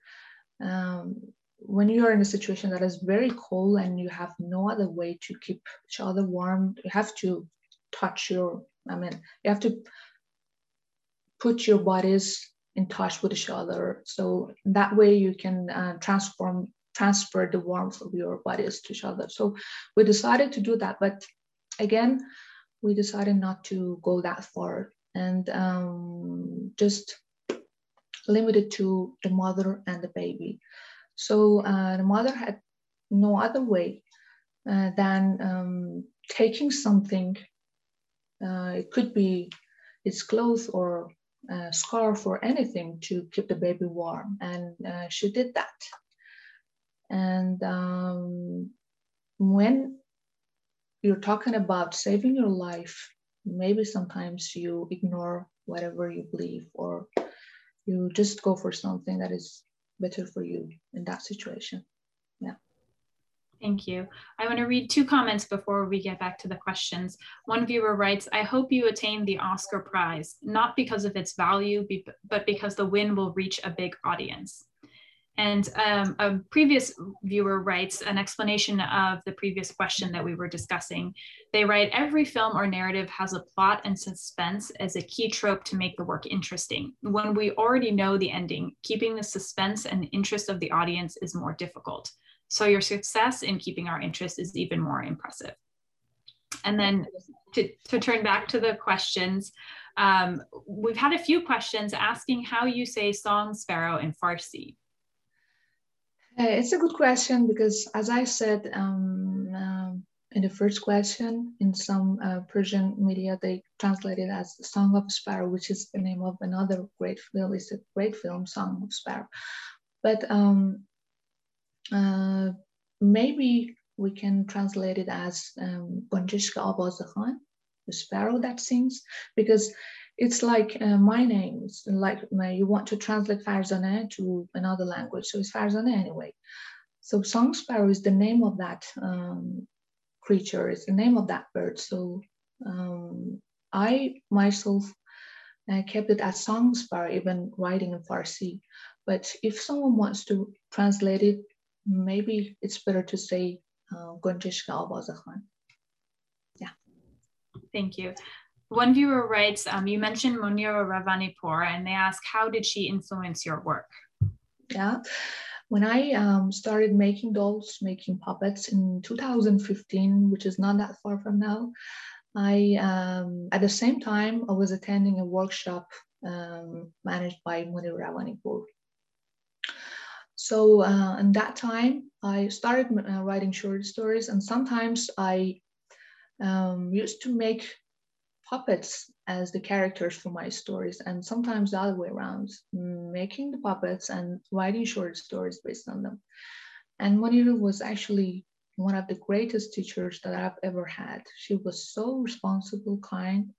Um, 0.61 1.21
when 1.59 1.89
you 1.89 2.05
are 2.05 2.11
in 2.11 2.21
a 2.21 2.25
situation 2.25 2.69
that 2.71 2.83
is 2.83 2.97
very 2.97 3.31
cold 3.31 3.79
and 3.79 3.99
you 3.99 4.09
have 4.09 4.33
no 4.39 4.69
other 4.69 4.87
way 4.87 5.17
to 5.21 5.35
keep 5.39 5.61
each 5.87 5.99
other 5.99 6.23
warm, 6.23 6.75
you 6.83 6.89
have 6.91 7.13
to 7.15 7.47
touch 7.91 8.29
your, 8.29 8.63
I 8.89 8.95
mean, 8.95 9.21
you 9.43 9.49
have 9.49 9.59
to 9.61 9.83
put 11.39 11.67
your 11.67 11.79
bodies 11.79 12.51
in 12.75 12.87
touch 12.87 13.21
with 13.21 13.33
each 13.33 13.49
other. 13.49 14.01
So 14.05 14.51
that 14.65 14.95
way 14.95 15.15
you 15.15 15.33
can 15.33 15.69
uh, 15.69 15.97
transform, 15.99 16.71
transfer 16.95 17.49
the 17.51 17.59
warmth 17.59 18.01
of 18.01 18.13
your 18.13 18.37
bodies 18.45 18.81
to 18.81 18.93
each 18.93 19.03
other. 19.03 19.27
So 19.29 19.55
we 19.95 20.03
decided 20.03 20.51
to 20.53 20.61
do 20.61 20.77
that, 20.77 20.97
but 20.99 21.25
again, 21.79 22.21
we 22.81 22.93
decided 22.93 23.35
not 23.35 23.63
to 23.65 23.99
go 24.03 24.21
that 24.21 24.45
far 24.45 24.93
and 25.15 25.49
um, 25.49 26.71
just 26.77 27.17
limited 28.27 28.71
to 28.71 29.15
the 29.23 29.29
mother 29.29 29.81
and 29.87 30.01
the 30.01 30.11
baby. 30.13 30.59
So 31.15 31.61
uh, 31.61 31.97
the 31.97 32.03
mother 32.03 32.33
had 32.33 32.59
no 33.09 33.39
other 33.39 33.63
way 33.63 34.03
uh, 34.69 34.91
than 34.95 35.39
um, 35.41 36.03
taking 36.29 36.71
something. 36.71 37.37
Uh, 38.43 38.73
it 38.75 38.91
could 38.91 39.13
be 39.13 39.51
its 40.05 40.23
clothes 40.23 40.69
or 40.69 41.09
uh, 41.51 41.71
scarf 41.71 42.27
or 42.27 42.43
anything 42.43 42.99
to 43.01 43.27
keep 43.31 43.47
the 43.47 43.55
baby 43.55 43.85
warm. 43.85 44.37
And 44.41 44.75
uh, 44.85 45.07
she 45.09 45.31
did 45.31 45.53
that. 45.55 45.79
And 47.09 47.61
um, 47.63 48.71
when 49.39 49.99
you're 51.01 51.15
talking 51.21 51.55
about 51.55 51.95
saving 51.95 52.35
your 52.35 52.49
life, 52.49 53.09
maybe 53.45 53.83
sometimes 53.83 54.55
you 54.55 54.87
ignore 54.91 55.47
whatever 55.65 56.11
you 56.11 56.23
believe 56.31 56.67
or 56.73 57.07
you 57.87 58.11
just 58.13 58.41
go 58.41 58.55
for 58.55 58.71
something 58.71 59.17
that 59.19 59.31
is 59.31 59.63
better 59.99 60.27
for 60.27 60.43
you 60.43 60.69
in 60.93 61.03
that 61.05 61.23
situation. 61.23 61.83
Yeah. 62.39 62.53
Thank 63.61 63.87
you. 63.87 64.07
I 64.37 64.45
want 64.45 64.59
to 64.59 64.65
read 64.65 64.89
two 64.89 65.05
comments 65.05 65.45
before 65.45 65.85
we 65.85 66.01
get 66.01 66.19
back 66.19 66.37
to 66.39 66.47
the 66.47 66.55
questions. 66.55 67.17
One 67.45 67.65
viewer 67.65 67.95
writes, 67.95 68.27
I 68.31 68.43
hope 68.43 68.71
you 68.71 68.87
attain 68.87 69.25
the 69.25 69.39
Oscar 69.39 69.79
Prize, 69.79 70.35
not 70.43 70.75
because 70.75 71.05
of 71.05 71.15
its 71.15 71.33
value, 71.33 71.87
but 72.29 72.45
because 72.45 72.75
the 72.75 72.85
win 72.85 73.15
will 73.15 73.33
reach 73.33 73.59
a 73.63 73.71
big 73.71 73.95
audience. 74.03 74.65
And 75.37 75.69
um, 75.75 76.15
a 76.17 76.39
previous 76.49 76.93
viewer 77.23 77.61
writes 77.61 78.01
an 78.01 78.17
explanation 78.17 78.79
of 78.79 79.19
the 79.25 79.33
previous 79.33 79.71
question 79.71 80.11
that 80.11 80.25
we 80.25 80.33
were 80.33 80.47
discussing. 80.47 81.13
They 81.53 81.63
write, 81.63 81.91
every 81.93 82.25
film 82.25 82.57
or 82.57 82.65
narrative 82.65 83.07
has 83.11 83.33
a 83.33 83.43
plot 83.53 83.81
and 83.85 83.97
suspense 83.97 84.71
as 84.79 84.95
a 84.95 85.01
key 85.03 85.29
trope 85.29 85.63
to 85.65 85.75
make 85.75 85.95
the 85.95 86.05
work 86.05 86.25
interesting. 86.25 86.93
When 87.01 87.35
we 87.35 87.51
already 87.51 87.91
know 87.91 88.17
the 88.17 88.31
ending, 88.31 88.71
keeping 88.81 89.15
the 89.15 89.21
suspense 89.21 89.85
and 89.85 90.09
interest 90.11 90.49
of 90.49 90.59
the 90.59 90.71
audience 90.71 91.17
is 91.21 91.35
more 91.35 91.53
difficult. 91.53 92.11
So 92.47 92.65
your 92.65 92.81
success 92.81 93.43
in 93.43 93.59
keeping 93.59 93.87
our 93.87 94.01
interest 94.01 94.39
is 94.39 94.55
even 94.55 94.81
more 94.81 95.03
impressive. 95.03 95.53
And 96.63 96.79
then 96.79 97.05
to, 97.53 97.69
to 97.89 97.99
turn 97.99 98.23
back 98.23 98.47
to 98.47 98.59
the 98.59 98.75
questions, 98.75 99.51
um, 99.97 100.41
we've 100.67 100.97
had 100.97 101.13
a 101.13 101.19
few 101.19 101.45
questions 101.45 101.93
asking 101.93 102.43
how 102.43 102.65
you 102.65 102.85
say 102.85 103.11
song 103.11 103.53
sparrow 103.53 103.97
in 103.97 104.13
Farsi. 104.13 104.75
Uh, 106.39 106.43
it's 106.43 106.71
a 106.71 106.77
good 106.77 106.93
question 106.93 107.47
because, 107.47 107.89
as 107.95 108.09
I 108.09 108.23
said 108.23 108.69
um, 108.73 109.49
um, 109.55 110.03
in 110.33 110.43
the 110.43 110.49
first 110.49 110.83
question, 110.83 111.55
in 111.59 111.73
some 111.73 112.19
uh, 112.23 112.41
Persian 112.41 112.95
media, 112.99 113.39
they 113.41 113.63
translate 113.79 114.19
it 114.19 114.29
as 114.29 114.55
Song 114.61 114.95
of 114.95 115.11
Sparrow, 115.11 115.49
which 115.49 115.71
is 115.71 115.89
the 115.91 115.99
name 115.99 116.21
of 116.21 116.37
another 116.41 116.85
great 116.99 117.19
film. 117.19 117.55
It's 117.55 117.71
a 117.71 117.79
great 117.95 118.15
film, 118.15 118.45
Song 118.45 118.81
of 118.83 118.93
Sparrow. 118.93 119.27
But 120.03 120.29
um, 120.29 120.83
uh, 121.91 122.49
maybe 123.01 123.75
we 123.97 124.11
can 124.11 124.45
translate 124.45 124.99
it 124.99 125.09
as 125.09 125.51
um, 125.59 126.05
Gonjishka 126.13 126.61
the 127.87 127.93
sparrow 127.93 128.37
that 128.39 128.59
sings, 128.59 129.01
because 129.35 129.73
it's 130.17 130.41
like 130.41 130.77
uh, 130.81 130.97
my 130.97 131.23
name. 131.23 131.61
It's 131.65 131.85
like 131.85 132.31
my, 132.31 132.51
you 132.51 132.65
want 132.65 132.87
to 132.87 132.97
translate 132.97 133.45
Farzaneh 133.45 134.09
to 134.11 134.47
another 134.53 134.85
language, 134.85 135.25
so 135.27 135.39
it's 135.39 135.51
Farzaneh 135.51 135.97
anyway. 135.97 136.33
So 137.01 137.21
song 137.21 137.53
sparrow 137.53 137.89
is 137.89 138.01
the 138.01 138.11
name 138.11 138.43
of 138.43 138.57
that 138.57 138.85
um, 139.01 139.67
creature. 140.21 140.69
It's 140.69 140.85
the 140.85 140.91
name 140.91 141.17
of 141.17 141.27
that 141.27 141.45
bird. 141.53 141.79
So 141.79 142.21
um, 142.65 143.41
I 143.71 144.15
myself 144.29 144.91
uh, 145.71 145.83
kept 145.83 146.09
it 146.09 146.19
as 146.19 146.43
song 146.43 146.73
sparrow, 146.73 147.11
even 147.11 147.51
writing 147.57 147.93
in 147.93 147.99
Farsi. 147.99 148.59
But 149.05 149.33
if 149.43 149.61
someone 149.61 149.95
wants 149.95 150.25
to 150.25 150.51
translate 150.71 151.21
it, 151.21 151.41
maybe 151.85 152.57
it's 152.61 152.83
better 152.83 153.03
to 153.03 153.17
say 153.17 153.59
uh, 153.95 154.15
Gonjishka 154.15 154.89
Yeah. 156.59 156.69
Thank 157.71 157.97
you. 157.97 158.13
One 158.69 158.93
viewer 158.93 159.27
writes, 159.27 159.65
um, 159.65 159.87
you 159.87 159.97
mentioned 159.97 160.37
Moniru 160.37 160.85
Ravanipour 160.85 161.65
and 161.65 161.87
they 161.87 161.91
ask, 161.91 162.21
how 162.31 162.49
did 162.49 162.65
she 162.65 162.87
influence 162.87 163.45
your 163.45 163.61
work? 163.61 163.89
Yeah, 164.69 164.97
when 165.69 165.85
I 165.85 166.11
um, 166.11 166.51
started 166.51 166.93
making 166.93 167.33
dolls, 167.33 167.77
making 167.81 168.19
puppets 168.19 168.69
in 168.69 169.01
2015, 169.03 170.29
which 170.29 170.45
is 170.45 170.59
not 170.59 170.77
that 170.77 170.95
far 171.01 171.17
from 171.19 171.39
now, 171.39 171.71
I, 172.35 172.77
um, 172.79 173.49
at 173.51 173.61
the 173.61 173.69
same 173.69 173.99
time, 173.99 174.45
I 174.49 174.53
was 174.53 174.71
attending 174.71 175.19
a 175.19 175.25
workshop 175.25 175.87
um, 176.25 176.91
managed 177.03 177.37
by 177.45 177.63
Moniru 177.63 177.99
Ravanipour. 177.99 178.63
So 180.35 180.83
uh, 180.83 181.17
in 181.19 181.31
that 181.33 181.55
time, 181.55 182.11
I 182.21 182.47
started 182.49 182.87
uh, 182.91 183.23
writing 183.23 183.51
short 183.51 183.85
stories 183.85 184.29
and 184.29 184.41
sometimes 184.41 185.09
I 185.17 185.61
um, 186.41 186.93
used 186.93 187.21
to 187.23 187.35
make 187.35 187.73
puppets 188.49 189.11
as 189.27 189.51
the 189.51 189.59
characters 189.59 190.15
for 190.15 190.29
my 190.29 190.49
stories, 190.49 191.01
and 191.01 191.23
sometimes 191.23 191.71
the 191.71 191.79
other 191.79 191.95
way 191.95 192.07
around, 192.07 192.49
making 192.73 193.51
the 193.51 193.57
puppets 193.57 194.09
and 194.09 194.39
writing 194.51 194.85
short 194.85 195.17
stories 195.17 195.59
based 195.63 195.89
on 195.89 196.01
them. 196.03 196.21
And 196.99 197.19
Moniru 197.19 197.59
was 197.59 197.81
actually 197.81 198.45
one 198.77 198.95
of 198.95 199.07
the 199.07 199.15
greatest 199.15 199.73
teachers 199.73 200.21
that 200.23 200.33
I've 200.33 200.59
ever 200.63 200.85
had. 200.85 201.23
She 201.37 201.55
was 201.55 201.89
so 201.89 202.17
responsible, 202.17 202.97
kind, 202.99 203.51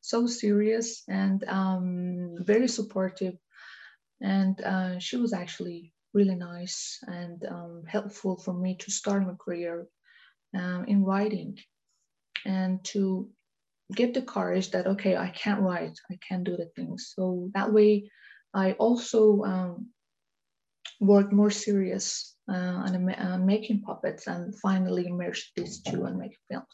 so 0.00 0.26
serious, 0.26 1.02
and 1.08 1.42
um, 1.48 2.36
very 2.40 2.68
supportive. 2.68 3.34
And 4.20 4.60
uh, 4.62 4.98
she 4.98 5.16
was 5.16 5.32
actually 5.32 5.92
really 6.14 6.36
nice 6.36 6.98
and 7.06 7.44
um, 7.46 7.82
helpful 7.86 8.36
for 8.36 8.54
me 8.54 8.76
to 8.76 8.90
start 8.90 9.26
my 9.26 9.34
career 9.34 9.86
um, 10.54 10.84
in 10.86 11.04
writing 11.04 11.58
and 12.44 12.82
to 12.84 13.28
get 13.94 14.14
the 14.14 14.22
courage 14.22 14.70
that 14.70 14.86
okay 14.86 15.16
i 15.16 15.28
can't 15.30 15.60
write 15.60 15.96
i 16.10 16.18
can't 16.26 16.44
do 16.44 16.56
the 16.56 16.68
things 16.74 17.12
so 17.14 17.48
that 17.54 17.72
way 17.72 18.10
i 18.54 18.72
also 18.72 19.42
um, 19.42 19.86
worked 21.00 21.32
more 21.32 21.50
serious 21.50 22.36
uh, 22.48 22.82
on 22.84 23.14
uh, 23.14 23.38
making 23.38 23.80
puppets 23.82 24.26
and 24.26 24.58
finally 24.60 25.10
merged 25.10 25.50
these 25.56 25.80
two 25.82 26.04
and 26.04 26.18
make 26.18 26.36
films 26.50 26.66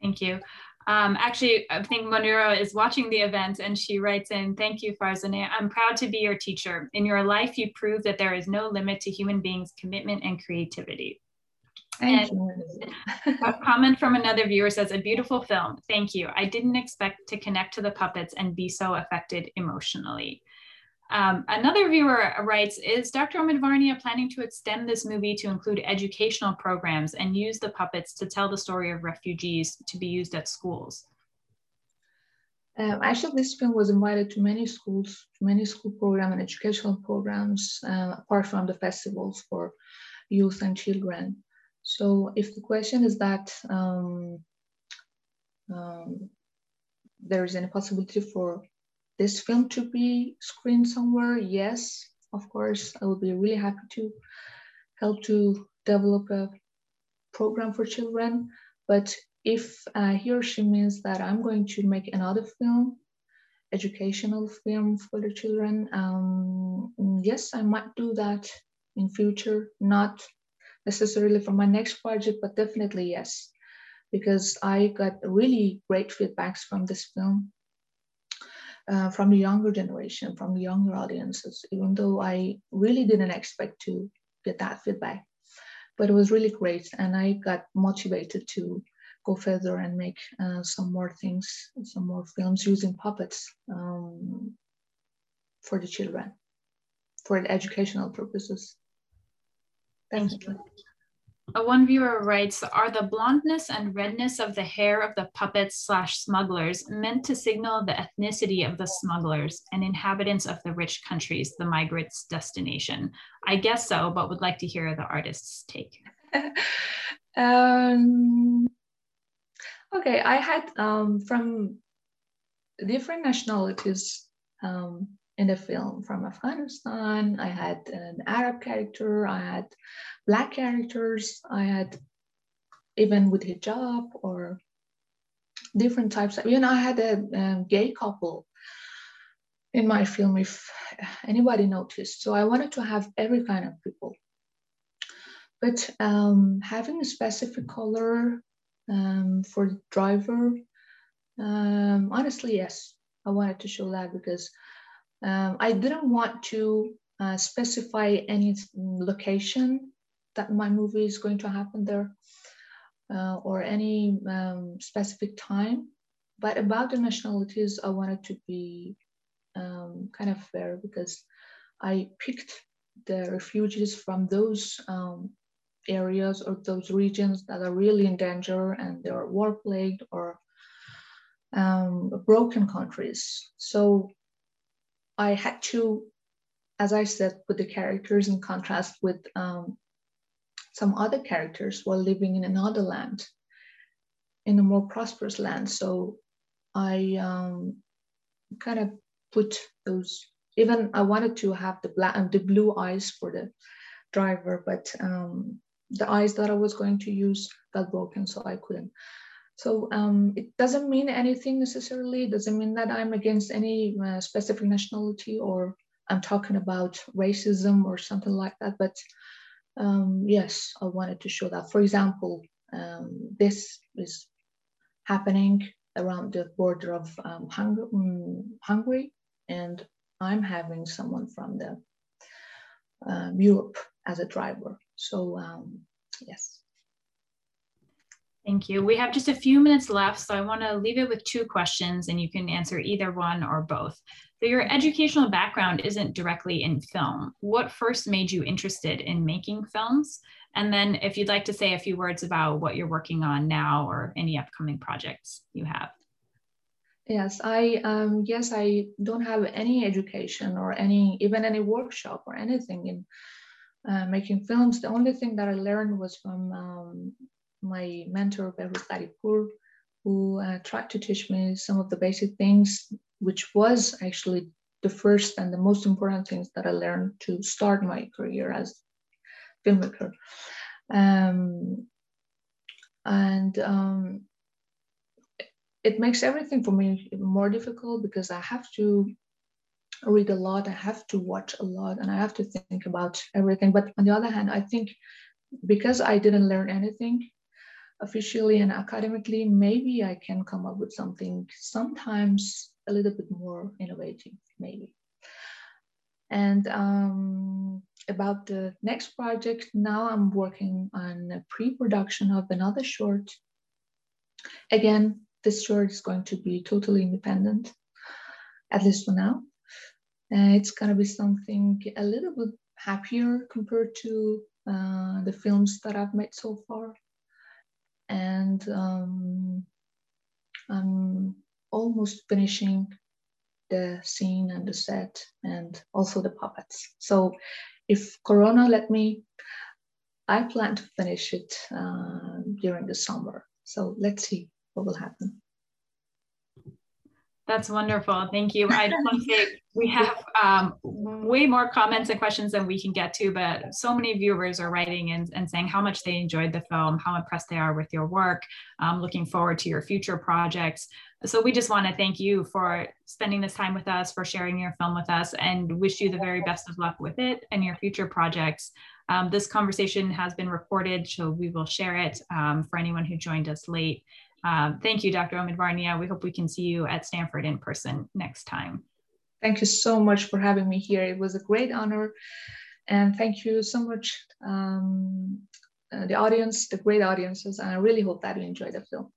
Thank 0.00 0.20
you. 0.20 0.40
Um, 0.86 1.16
actually, 1.20 1.66
I 1.70 1.82
think 1.82 2.06
Moniru 2.06 2.58
is 2.58 2.74
watching 2.74 3.10
the 3.10 3.18
event 3.18 3.60
and 3.60 3.78
she 3.78 3.98
writes 3.98 4.30
in, 4.30 4.56
thank 4.56 4.82
you, 4.82 4.96
Farzaneh. 5.00 5.48
I'm 5.58 5.68
proud 5.68 5.96
to 5.98 6.08
be 6.08 6.18
your 6.18 6.36
teacher. 6.36 6.88
In 6.94 7.04
your 7.04 7.22
life, 7.22 7.58
you 7.58 7.70
prove 7.74 8.02
that 8.04 8.18
there 8.18 8.34
is 8.34 8.48
no 8.48 8.68
limit 8.68 9.00
to 9.02 9.10
human 9.10 9.40
beings' 9.40 9.74
commitment 9.78 10.24
and 10.24 10.42
creativity. 10.42 11.20
Thank 12.00 12.32
a 13.26 13.52
comment 13.62 13.98
from 13.98 14.14
another 14.14 14.46
viewer 14.46 14.70
says, 14.70 14.90
a 14.90 14.98
beautiful 14.98 15.42
film. 15.42 15.78
Thank 15.88 16.14
you. 16.14 16.28
I 16.34 16.46
didn't 16.46 16.76
expect 16.76 17.28
to 17.28 17.38
connect 17.38 17.74
to 17.74 17.82
the 17.82 17.90
puppets 17.90 18.34
and 18.36 18.56
be 18.56 18.68
so 18.68 18.94
affected 18.94 19.50
emotionally. 19.56 20.42
Um, 21.10 21.44
another 21.48 21.88
viewer 21.88 22.32
writes, 22.44 22.78
is 22.78 23.10
Dr. 23.10 23.40
Omidvarnia 23.40 24.00
planning 24.00 24.30
to 24.30 24.42
extend 24.42 24.88
this 24.88 25.04
movie 25.04 25.34
to 25.36 25.48
include 25.48 25.82
educational 25.84 26.54
programs 26.54 27.14
and 27.14 27.36
use 27.36 27.58
the 27.58 27.70
puppets 27.70 28.14
to 28.14 28.26
tell 28.26 28.48
the 28.48 28.56
story 28.56 28.92
of 28.92 29.02
refugees 29.02 29.76
to 29.86 29.98
be 29.98 30.06
used 30.06 30.34
at 30.34 30.48
schools? 30.48 31.06
Um, 32.78 33.00
actually, 33.02 33.32
this 33.34 33.56
film 33.56 33.74
was 33.74 33.90
invited 33.90 34.30
to 34.30 34.40
many 34.40 34.66
schools, 34.66 35.26
to 35.38 35.44
many 35.44 35.64
school 35.64 35.90
program 35.90 36.32
and 36.32 36.40
educational 36.40 36.96
programs, 37.04 37.80
uh, 37.86 38.14
apart 38.18 38.46
from 38.46 38.66
the 38.66 38.74
festivals 38.74 39.44
for 39.50 39.72
youth 40.28 40.62
and 40.62 40.76
children. 40.76 41.36
So 41.82 42.32
if 42.36 42.54
the 42.54 42.60
question 42.60 43.04
is 43.04 43.18
that 43.18 43.52
um, 43.68 44.40
um, 45.72 46.30
there 47.20 47.44
is 47.44 47.56
any 47.56 47.66
possibility 47.66 48.20
for 48.20 48.62
this 49.18 49.40
film 49.40 49.68
to 49.70 49.90
be 49.90 50.36
screened 50.40 50.88
somewhere, 50.88 51.38
yes, 51.38 52.06
of 52.32 52.48
course, 52.48 52.94
I 53.00 53.06
would 53.06 53.20
be 53.20 53.32
really 53.32 53.56
happy 53.56 53.86
to 53.92 54.12
help 54.98 55.22
to 55.24 55.66
develop 55.84 56.30
a 56.30 56.50
program 57.32 57.72
for 57.72 57.84
children. 57.84 58.48
But 58.86 59.14
if 59.44 59.82
uh, 59.94 60.12
he 60.12 60.32
or 60.32 60.42
she 60.42 60.62
means 60.62 61.02
that 61.02 61.20
I'm 61.20 61.42
going 61.42 61.66
to 61.68 61.86
make 61.86 62.08
another 62.12 62.44
film, 62.58 62.98
educational 63.72 64.48
film 64.48 64.98
for 64.98 65.20
the 65.20 65.32
children, 65.32 65.88
um, 65.92 66.92
yes, 67.22 67.54
I 67.54 67.62
might 67.62 67.94
do 67.96 68.14
that 68.14 68.50
in 68.96 69.08
future, 69.08 69.70
not 69.80 70.22
necessarily 70.86 71.40
for 71.40 71.52
my 71.52 71.66
next 71.66 72.02
project, 72.02 72.38
but 72.42 72.56
definitely 72.56 73.10
yes, 73.10 73.50
because 74.12 74.58
I 74.62 74.88
got 74.88 75.18
really 75.22 75.80
great 75.88 76.10
feedbacks 76.10 76.60
from 76.60 76.86
this 76.86 77.10
film 77.14 77.52
uh, 78.90 79.10
from 79.10 79.30
the 79.30 79.36
younger 79.36 79.70
generation, 79.70 80.36
from 80.36 80.54
the 80.54 80.60
younger 80.60 80.94
audiences, 80.94 81.64
even 81.70 81.94
though 81.94 82.20
I 82.20 82.56
really 82.72 83.04
didn't 83.04 83.30
expect 83.30 83.80
to 83.82 84.10
get 84.44 84.58
that 84.58 84.82
feedback. 84.82 85.24
But 85.96 86.10
it 86.10 86.14
was 86.14 86.30
really 86.30 86.50
great, 86.50 86.88
and 86.98 87.16
I 87.16 87.32
got 87.32 87.66
motivated 87.74 88.48
to 88.54 88.82
go 89.26 89.36
further 89.36 89.76
and 89.78 89.96
make 89.96 90.16
uh, 90.42 90.62
some 90.62 90.92
more 90.92 91.14
things, 91.20 91.70
some 91.82 92.06
more 92.06 92.24
films 92.36 92.66
using 92.66 92.94
puppets 92.94 93.52
um, 93.70 94.54
for 95.62 95.78
the 95.78 95.86
children, 95.86 96.32
for 97.26 97.36
educational 97.46 98.10
purposes. 98.10 98.76
Definitely. 100.10 100.56
A 101.56 101.64
one 101.64 101.86
viewer 101.86 102.22
writes, 102.22 102.62
are 102.62 102.90
the 102.90 103.08
blondness 103.10 103.70
and 103.70 103.94
redness 103.94 104.38
of 104.38 104.54
the 104.54 104.62
hair 104.62 105.00
of 105.00 105.14
the 105.16 105.28
puppets 105.34 105.84
slash 105.84 106.18
smugglers 106.18 106.88
meant 106.88 107.24
to 107.24 107.34
signal 107.34 107.84
the 107.84 107.92
ethnicity 107.94 108.68
of 108.70 108.78
the 108.78 108.86
smugglers 108.86 109.62
and 109.72 109.82
inhabitants 109.82 110.46
of 110.46 110.58
the 110.64 110.72
rich 110.72 111.02
countries, 111.08 111.54
the 111.58 111.64
migrants' 111.64 112.24
destination? 112.30 113.10
I 113.48 113.56
guess 113.56 113.88
so, 113.88 114.12
but 114.14 114.28
would 114.28 114.40
like 114.40 114.58
to 114.58 114.66
hear 114.66 114.94
the 114.94 115.02
artist's 115.02 115.64
take. 115.64 115.98
um, 117.36 118.68
okay, 119.96 120.20
I 120.20 120.36
had 120.36 120.70
um, 120.76 121.20
from 121.20 121.78
different 122.86 123.24
nationalities 123.24 124.24
um, 124.62 125.08
in 125.40 125.46
the 125.46 125.56
film 125.56 126.02
from 126.02 126.26
Afghanistan. 126.26 127.40
I 127.40 127.48
had 127.48 127.88
an 127.88 128.18
Arab 128.26 128.60
character, 128.60 129.26
I 129.26 129.40
had 129.52 129.66
black 130.26 130.52
characters, 130.52 131.40
I 131.50 131.64
had 131.64 131.98
even 132.98 133.30
with 133.30 133.44
hijab 133.44 134.04
or 134.22 134.58
different 135.74 136.12
types. 136.12 136.36
Of, 136.36 136.44
you 136.44 136.60
know, 136.60 136.68
I 136.68 136.80
had 136.88 136.98
a, 136.98 137.12
a 137.42 137.64
gay 137.66 137.92
couple 137.92 138.46
in 139.72 139.86
my 139.88 140.04
film, 140.04 140.36
if 140.36 140.70
anybody 141.26 141.66
noticed. 141.66 142.20
So 142.22 142.34
I 142.34 142.44
wanted 142.44 142.72
to 142.72 142.82
have 142.82 143.08
every 143.16 143.42
kind 143.44 143.64
of 143.66 143.82
people. 143.82 144.12
But 145.62 145.88
um, 146.00 146.60
having 146.62 147.00
a 147.00 147.12
specific 147.16 147.66
color 147.66 148.42
um, 148.90 149.42
for 149.44 149.70
the 149.70 149.80
driver, 149.90 150.52
um, 151.38 152.10
honestly, 152.12 152.56
yes, 152.56 152.92
I 153.24 153.30
wanted 153.30 153.60
to 153.60 153.68
show 153.68 153.90
that 153.92 154.12
because 154.12 154.50
um, 155.22 155.56
I 155.60 155.72
didn't 155.72 156.08
want 156.08 156.42
to 156.44 156.94
uh, 157.18 157.36
specify 157.36 158.18
any 158.28 158.56
location 158.74 159.92
that 160.36 160.52
my 160.52 160.68
movie 160.68 161.04
is 161.04 161.18
going 161.18 161.38
to 161.38 161.48
happen 161.48 161.84
there 161.84 162.14
uh, 163.14 163.36
or 163.36 163.62
any 163.62 164.18
um, 164.28 164.76
specific 164.80 165.36
time. 165.36 165.88
But 166.38 166.56
about 166.56 166.90
the 166.90 166.98
nationalities, 166.98 167.80
I 167.82 167.88
wanted 167.90 168.24
to 168.24 168.36
be 168.46 168.96
um, 169.56 170.08
kind 170.16 170.30
of 170.30 170.38
fair 170.38 170.78
because 170.80 171.22
I 171.82 172.08
picked 172.18 172.52
the 173.06 173.30
refugees 173.30 173.94
from 173.94 174.26
those 174.26 174.80
um, 174.88 175.30
areas 175.88 176.42
or 176.42 176.58
those 176.64 176.90
regions 176.90 177.44
that 177.46 177.60
are 177.60 177.72
really 177.72 178.06
in 178.06 178.16
danger 178.16 178.72
and 178.72 179.02
they 179.02 179.10
are 179.10 179.26
war 179.26 179.54
plagued 179.54 180.02
or 180.10 180.38
um, 181.52 182.10
broken 182.26 182.66
countries. 182.68 183.50
So 183.56 184.10
I 185.20 185.34
had 185.34 185.60
to, 185.74 186.04
as 186.78 186.94
I 186.94 187.04
said, 187.04 187.44
put 187.46 187.58
the 187.58 187.66
characters 187.66 188.28
in 188.28 188.40
contrast 188.40 188.96
with 189.02 189.20
um, 189.36 189.76
some 190.72 190.94
other 190.94 191.18
characters 191.20 191.82
while 191.84 192.02
living 192.02 192.36
in 192.36 192.44
another 192.44 192.80
land, 192.80 193.28
in 194.46 194.58
a 194.58 194.62
more 194.62 194.88
prosperous 194.88 195.38
land. 195.38 195.68
So 195.68 196.16
I 196.74 197.18
um, 197.20 197.82
kind 198.60 198.78
of 198.78 198.88
put 199.30 199.58
those. 199.84 200.26
Even 200.56 200.88
I 200.94 201.02
wanted 201.02 201.36
to 201.38 201.52
have 201.52 201.76
the 201.82 201.90
black 201.90 202.16
and 202.16 202.32
the 202.32 202.38
blue 202.38 202.74
eyes 202.74 203.10
for 203.10 203.30
the 203.30 203.50
driver, 204.14 204.62
but 204.64 204.90
um, 205.00 205.60
the 205.90 206.10
eyes 206.10 206.32
that 206.34 206.48
I 206.48 206.54
was 206.54 206.72
going 206.72 206.98
to 207.00 207.10
use 207.10 207.50
got 207.74 207.90
broken, 207.90 208.26
so 208.26 208.42
I 208.46 208.56
couldn't. 208.56 208.90
So 209.60 209.88
um, 209.92 210.32
it 210.36 210.56
doesn't 210.56 210.88
mean 210.88 211.10
anything 211.10 211.58
necessarily. 211.58 212.24
It 212.24 212.30
doesn't 212.30 212.56
mean 212.56 212.72
that 212.74 212.90
I'm 212.90 213.12
against 213.12 213.50
any 213.52 213.94
uh, 214.02 214.18
specific 214.18 214.64
nationality 214.66 215.38
or 215.38 215.76
I'm 216.08 216.22
talking 216.22 216.56
about 216.56 216.98
racism 217.14 217.84
or 217.84 217.98
something 217.98 218.32
like 218.32 218.54
that. 218.62 218.78
But 218.78 218.96
um, 219.76 220.24
yes, 220.26 220.72
I 220.80 220.86
wanted 220.86 221.20
to 221.20 221.28
show 221.28 221.50
that. 221.50 221.70
For 221.70 221.82
example, 221.82 222.40
um, 222.72 223.36
this 223.38 223.78
is 223.96 224.26
happening 225.04 225.68
around 225.94 226.32
the 226.32 226.46
border 226.56 226.94
of 226.94 227.14
um, 227.22 227.48
um 227.58 228.58
Hungary, 228.62 229.12
and 229.50 229.86
I'm 230.22 230.42
having 230.42 230.86
someone 230.86 231.26
from 231.28 231.58
the 231.58 231.76
um, 233.06 233.38
Europe 233.38 233.76
as 234.06 234.20
a 234.20 234.24
driver. 234.36 234.78
So 234.96 235.36
um, 235.36 235.80
yes. 236.26 236.60
Thank 238.46 238.68
you. 238.68 238.82
We 238.82 238.96
have 238.96 239.12
just 239.12 239.28
a 239.28 239.34
few 239.34 239.60
minutes 239.60 239.90
left, 239.90 240.18
so 240.18 240.34
I 240.34 240.40
want 240.40 240.62
to 240.62 240.76
leave 240.76 240.98
it 240.98 241.08
with 241.08 241.22
two 241.24 241.44
questions 241.44 242.08
and 242.08 242.20
you 242.20 242.30
can 242.30 242.48
answer 242.48 242.78
either 242.78 243.12
one 243.12 243.44
or 243.44 243.62
both. 243.62 244.00
So 244.40 244.48
your 244.48 244.62
educational 244.72 245.28
background 245.28 245.82
isn't 245.84 246.14
directly 246.14 246.62
in 246.62 246.80
film. 246.80 247.34
What 247.40 247.70
first 247.70 248.08
made 248.08 248.32
you 248.32 248.42
interested 248.42 249.02
in 249.02 249.26
making 249.26 249.66
films? 249.66 250.20
And 250.56 250.72
then 250.72 250.94
if 250.96 251.18
you'd 251.18 251.28
like 251.28 251.44
to 251.44 251.52
say 251.52 251.74
a 251.74 251.78
few 251.78 251.96
words 251.96 252.22
about 252.22 252.60
what 252.60 252.76
you're 252.76 252.88
working 252.88 253.22
on 253.22 253.46
now 253.46 253.86
or 253.86 254.14
any 254.16 254.38
upcoming 254.38 254.78
projects 254.78 255.42
you 255.52 255.66
have. 255.66 255.90
Yes, 257.06 257.40
I 257.42 257.80
um, 257.84 258.22
yes 258.24 258.52
I 258.54 258.86
don't 259.02 259.22
have 259.22 259.44
any 259.52 259.84
education 259.84 260.56
or 260.56 260.72
any 260.72 261.18
even 261.20 261.44
any 261.44 261.60
workshop 261.60 262.22
or 262.26 262.36
anything 262.36 262.86
in 262.86 263.04
uh, 263.88 264.06
making 264.06 264.44
films. 264.44 264.80
The 264.80 264.88
only 264.88 265.12
thing 265.12 265.36
that 265.36 265.48
I 265.48 265.54
learned 265.54 265.98
was 265.98 266.18
from 266.22 266.52
um, 266.52 267.12
my 267.62 268.04
mentor, 268.08 268.54
Behrouz 268.58 268.86
Gharibpour, 268.88 269.48
who 270.04 270.40
uh, 270.40 270.58
tried 270.64 270.90
to 270.90 270.98
teach 270.98 271.30
me 271.30 271.54
some 271.56 271.78
of 271.78 271.90
the 271.90 271.96
basic 271.96 272.36
things, 272.36 272.92
which 273.18 273.54
was 273.54 273.96
actually 274.02 274.50
the 274.82 274.88
first 274.88 275.38
and 275.38 275.52
the 275.52 275.58
most 275.58 275.86
important 275.86 276.26
things 276.26 276.50
that 276.54 276.66
I 276.66 276.70
learned 276.70 277.12
to 277.20 277.42
start 277.42 277.82
my 277.82 278.08
career 278.16 278.50
as 278.50 278.80
filmmaker. 279.66 280.12
Um, 280.92 281.86
and 283.04 283.58
um, 283.58 284.22
it 285.84 286.00
makes 286.00 286.22
everything 286.22 286.62
for 286.62 286.72
me 286.72 287.10
more 287.18 287.50
difficult 287.50 288.02
because 288.02 288.30
I 288.30 288.40
have 288.40 288.70
to 288.76 289.10
read 290.04 290.30
a 290.30 290.34
lot, 290.34 290.68
I 290.68 290.72
have 290.72 291.06
to 291.08 291.18
watch 291.18 291.54
a 291.60 291.64
lot, 291.64 291.98
and 291.98 292.10
I 292.10 292.16
have 292.16 292.34
to 292.34 292.44
think 292.44 292.86
about 292.86 293.22
everything. 293.34 293.72
But 293.72 293.92
on 293.98 294.04
the 294.04 294.14
other 294.14 294.30
hand, 294.30 294.50
I 294.50 294.60
think 294.60 294.90
because 295.66 296.00
I 296.00 296.18
didn't 296.18 296.48
learn 296.48 296.70
anything, 296.70 297.28
officially 298.02 298.60
and 298.60 298.72
academically, 298.72 299.44
maybe 299.44 300.02
I 300.02 300.14
can 300.14 300.44
come 300.44 300.66
up 300.66 300.76
with 300.78 300.92
something 300.92 301.48
sometimes 301.58 302.70
a 302.88 302.92
little 302.92 303.12
bit 303.12 303.30
more 303.30 303.72
innovative, 303.78 304.32
maybe. 304.58 304.94
And 306.30 306.66
um, 306.68 307.82
about 308.08 308.46
the 308.46 308.74
next 308.82 309.16
project, 309.16 309.70
now 309.74 310.08
I'm 310.08 310.30
working 310.30 310.90
on 310.94 311.30
a 311.32 311.44
pre-production 311.48 312.30
of 312.30 312.46
another 312.50 312.84
short. 312.84 313.30
Again, 314.70 315.22
this 315.42 315.64
short 315.64 315.90
is 315.90 316.00
going 316.00 316.24
to 316.24 316.36
be 316.36 316.62
totally 316.62 317.02
independent, 317.02 317.72
at 318.70 318.84
least 318.84 319.04
for 319.04 319.12
now. 319.12 319.42
Uh, 320.32 320.54
it's 320.54 320.70
gonna 320.70 320.94
be 320.94 321.04
something 321.04 321.82
a 321.96 322.04
little 322.04 322.32
bit 322.36 322.50
happier 322.76 323.48
compared 323.50 323.94
to 324.02 324.40
uh, 324.70 325.24
the 325.24 325.32
films 325.32 325.80
that 325.82 325.96
I've 325.96 326.14
made 326.14 326.32
so 326.32 326.56
far. 326.68 326.94
And 328.10 328.68
um, 328.68 329.64
I'm 330.68 331.36
almost 331.70 332.22
finishing 332.28 332.88
the 333.70 334.00
scene 334.02 334.50
and 334.50 334.66
the 334.66 334.74
set 334.74 335.24
and 335.44 335.80
also 335.94 336.20
the 336.20 336.30
puppets. 336.30 336.96
So 336.98 337.32
if 337.88 338.18
Corona 338.26 338.68
let 338.68 338.90
me, 338.90 339.22
I 340.28 340.42
plan 340.42 340.74
to 340.74 340.82
finish 340.96 341.32
it 341.32 341.54
uh, 341.70 342.42
during 342.60 342.86
the 342.86 342.94
summer. 342.94 343.46
So 343.64 343.94
let's 343.98 344.28
see 344.28 344.48
what 344.74 344.86
will 344.86 344.94
happen. 344.94 345.40
That's 347.50 347.68
wonderful. 347.68 348.28
Thank 348.30 348.54
you. 348.54 348.68
I 348.70 348.86
to 348.86 349.20
say 349.28 349.60
we 349.74 349.88
have 349.88 350.22
um, 350.40 350.74
way 350.84 351.48
more 351.48 351.68
comments 351.68 352.08
and 352.08 352.16
questions 352.16 352.52
than 352.52 352.64
we 352.64 352.80
can 352.80 352.92
get 352.92 353.12
to, 353.14 353.32
but 353.32 353.74
so 353.74 353.92
many 353.92 354.16
viewers 354.16 354.60
are 354.60 354.70
writing 354.70 355.10
and, 355.10 355.28
and 355.34 355.50
saying 355.50 355.66
how 355.66 355.80
much 355.80 356.04
they 356.04 356.14
enjoyed 356.14 356.52
the 356.52 356.62
film, 356.70 357.00
how 357.04 357.16
impressed 357.16 357.48
they 357.50 357.58
are 357.58 357.74
with 357.74 357.88
your 357.92 358.06
work, 358.06 358.44
um, 358.78 359.02
looking 359.02 359.26
forward 359.26 359.58
to 359.58 359.68
your 359.68 359.82
future 359.82 360.16
projects. 360.16 360.86
So 361.26 361.40
we 361.40 361.50
just 361.50 361.70
want 361.70 361.88
to 361.88 361.96
thank 361.96 362.20
you 362.20 362.44
for 362.44 362.86
spending 363.06 363.40
this 363.40 363.54
time 363.54 363.74
with 363.74 363.88
us, 363.88 364.12
for 364.12 364.24
sharing 364.24 364.56
your 364.56 364.76
film 364.78 364.94
with 364.94 365.10
us, 365.10 365.34
and 365.34 365.72
wish 365.72 366.00
you 366.00 366.08
the 366.08 366.18
very 366.18 366.42
best 366.42 366.70
of 366.70 366.78
luck 366.78 367.00
with 367.00 367.18
it 367.18 367.44
and 367.50 367.64
your 367.64 367.74
future 367.74 368.06
projects. 368.06 368.70
Um, 369.08 369.28
this 369.28 369.48
conversation 369.48 370.08
has 370.12 370.34
been 370.34 370.48
recorded, 370.48 371.08
so 371.08 371.30
we 371.30 371.50
will 371.50 371.66
share 371.66 371.96
it 371.96 372.20
um, 372.30 372.62
for 372.70 372.78
anyone 372.78 373.04
who 373.04 373.16
joined 373.16 373.48
us 373.48 373.66
late. 373.66 374.04
Um, 374.42 374.80
thank 374.82 375.04
you, 375.04 375.12
Dr. 375.12 375.36
Omidvarnia. 375.36 375.98
We 375.98 376.06
hope 376.06 376.24
we 376.24 376.32
can 376.32 376.48
see 376.48 376.62
you 376.62 376.86
at 376.86 377.06
Stanford 377.06 377.44
in 377.44 377.58
person 377.58 378.08
next 378.14 378.44
time. 378.44 378.84
Thank 379.42 379.60
you 379.60 379.66
so 379.66 380.00
much 380.00 380.24
for 380.24 380.38
having 380.38 380.68
me 380.68 380.78
here. 380.78 381.02
It 381.02 381.18
was 381.18 381.34
a 381.34 381.40
great 381.40 381.72
honor. 381.72 382.12
And 382.88 383.16
thank 383.16 383.44
you 383.44 383.62
so 383.62 383.84
much, 383.84 384.24
um, 384.46 385.40
uh, 385.92 386.06
the 386.06 386.14
audience, 386.14 386.68
the 386.68 386.76
great 386.76 387.02
audiences. 387.02 387.58
And 387.58 387.70
I 387.70 387.74
really 387.74 388.02
hope 388.02 388.22
that 388.22 388.36
you 388.36 388.42
enjoyed 388.42 388.72
the 388.72 388.84
film. 388.84 389.12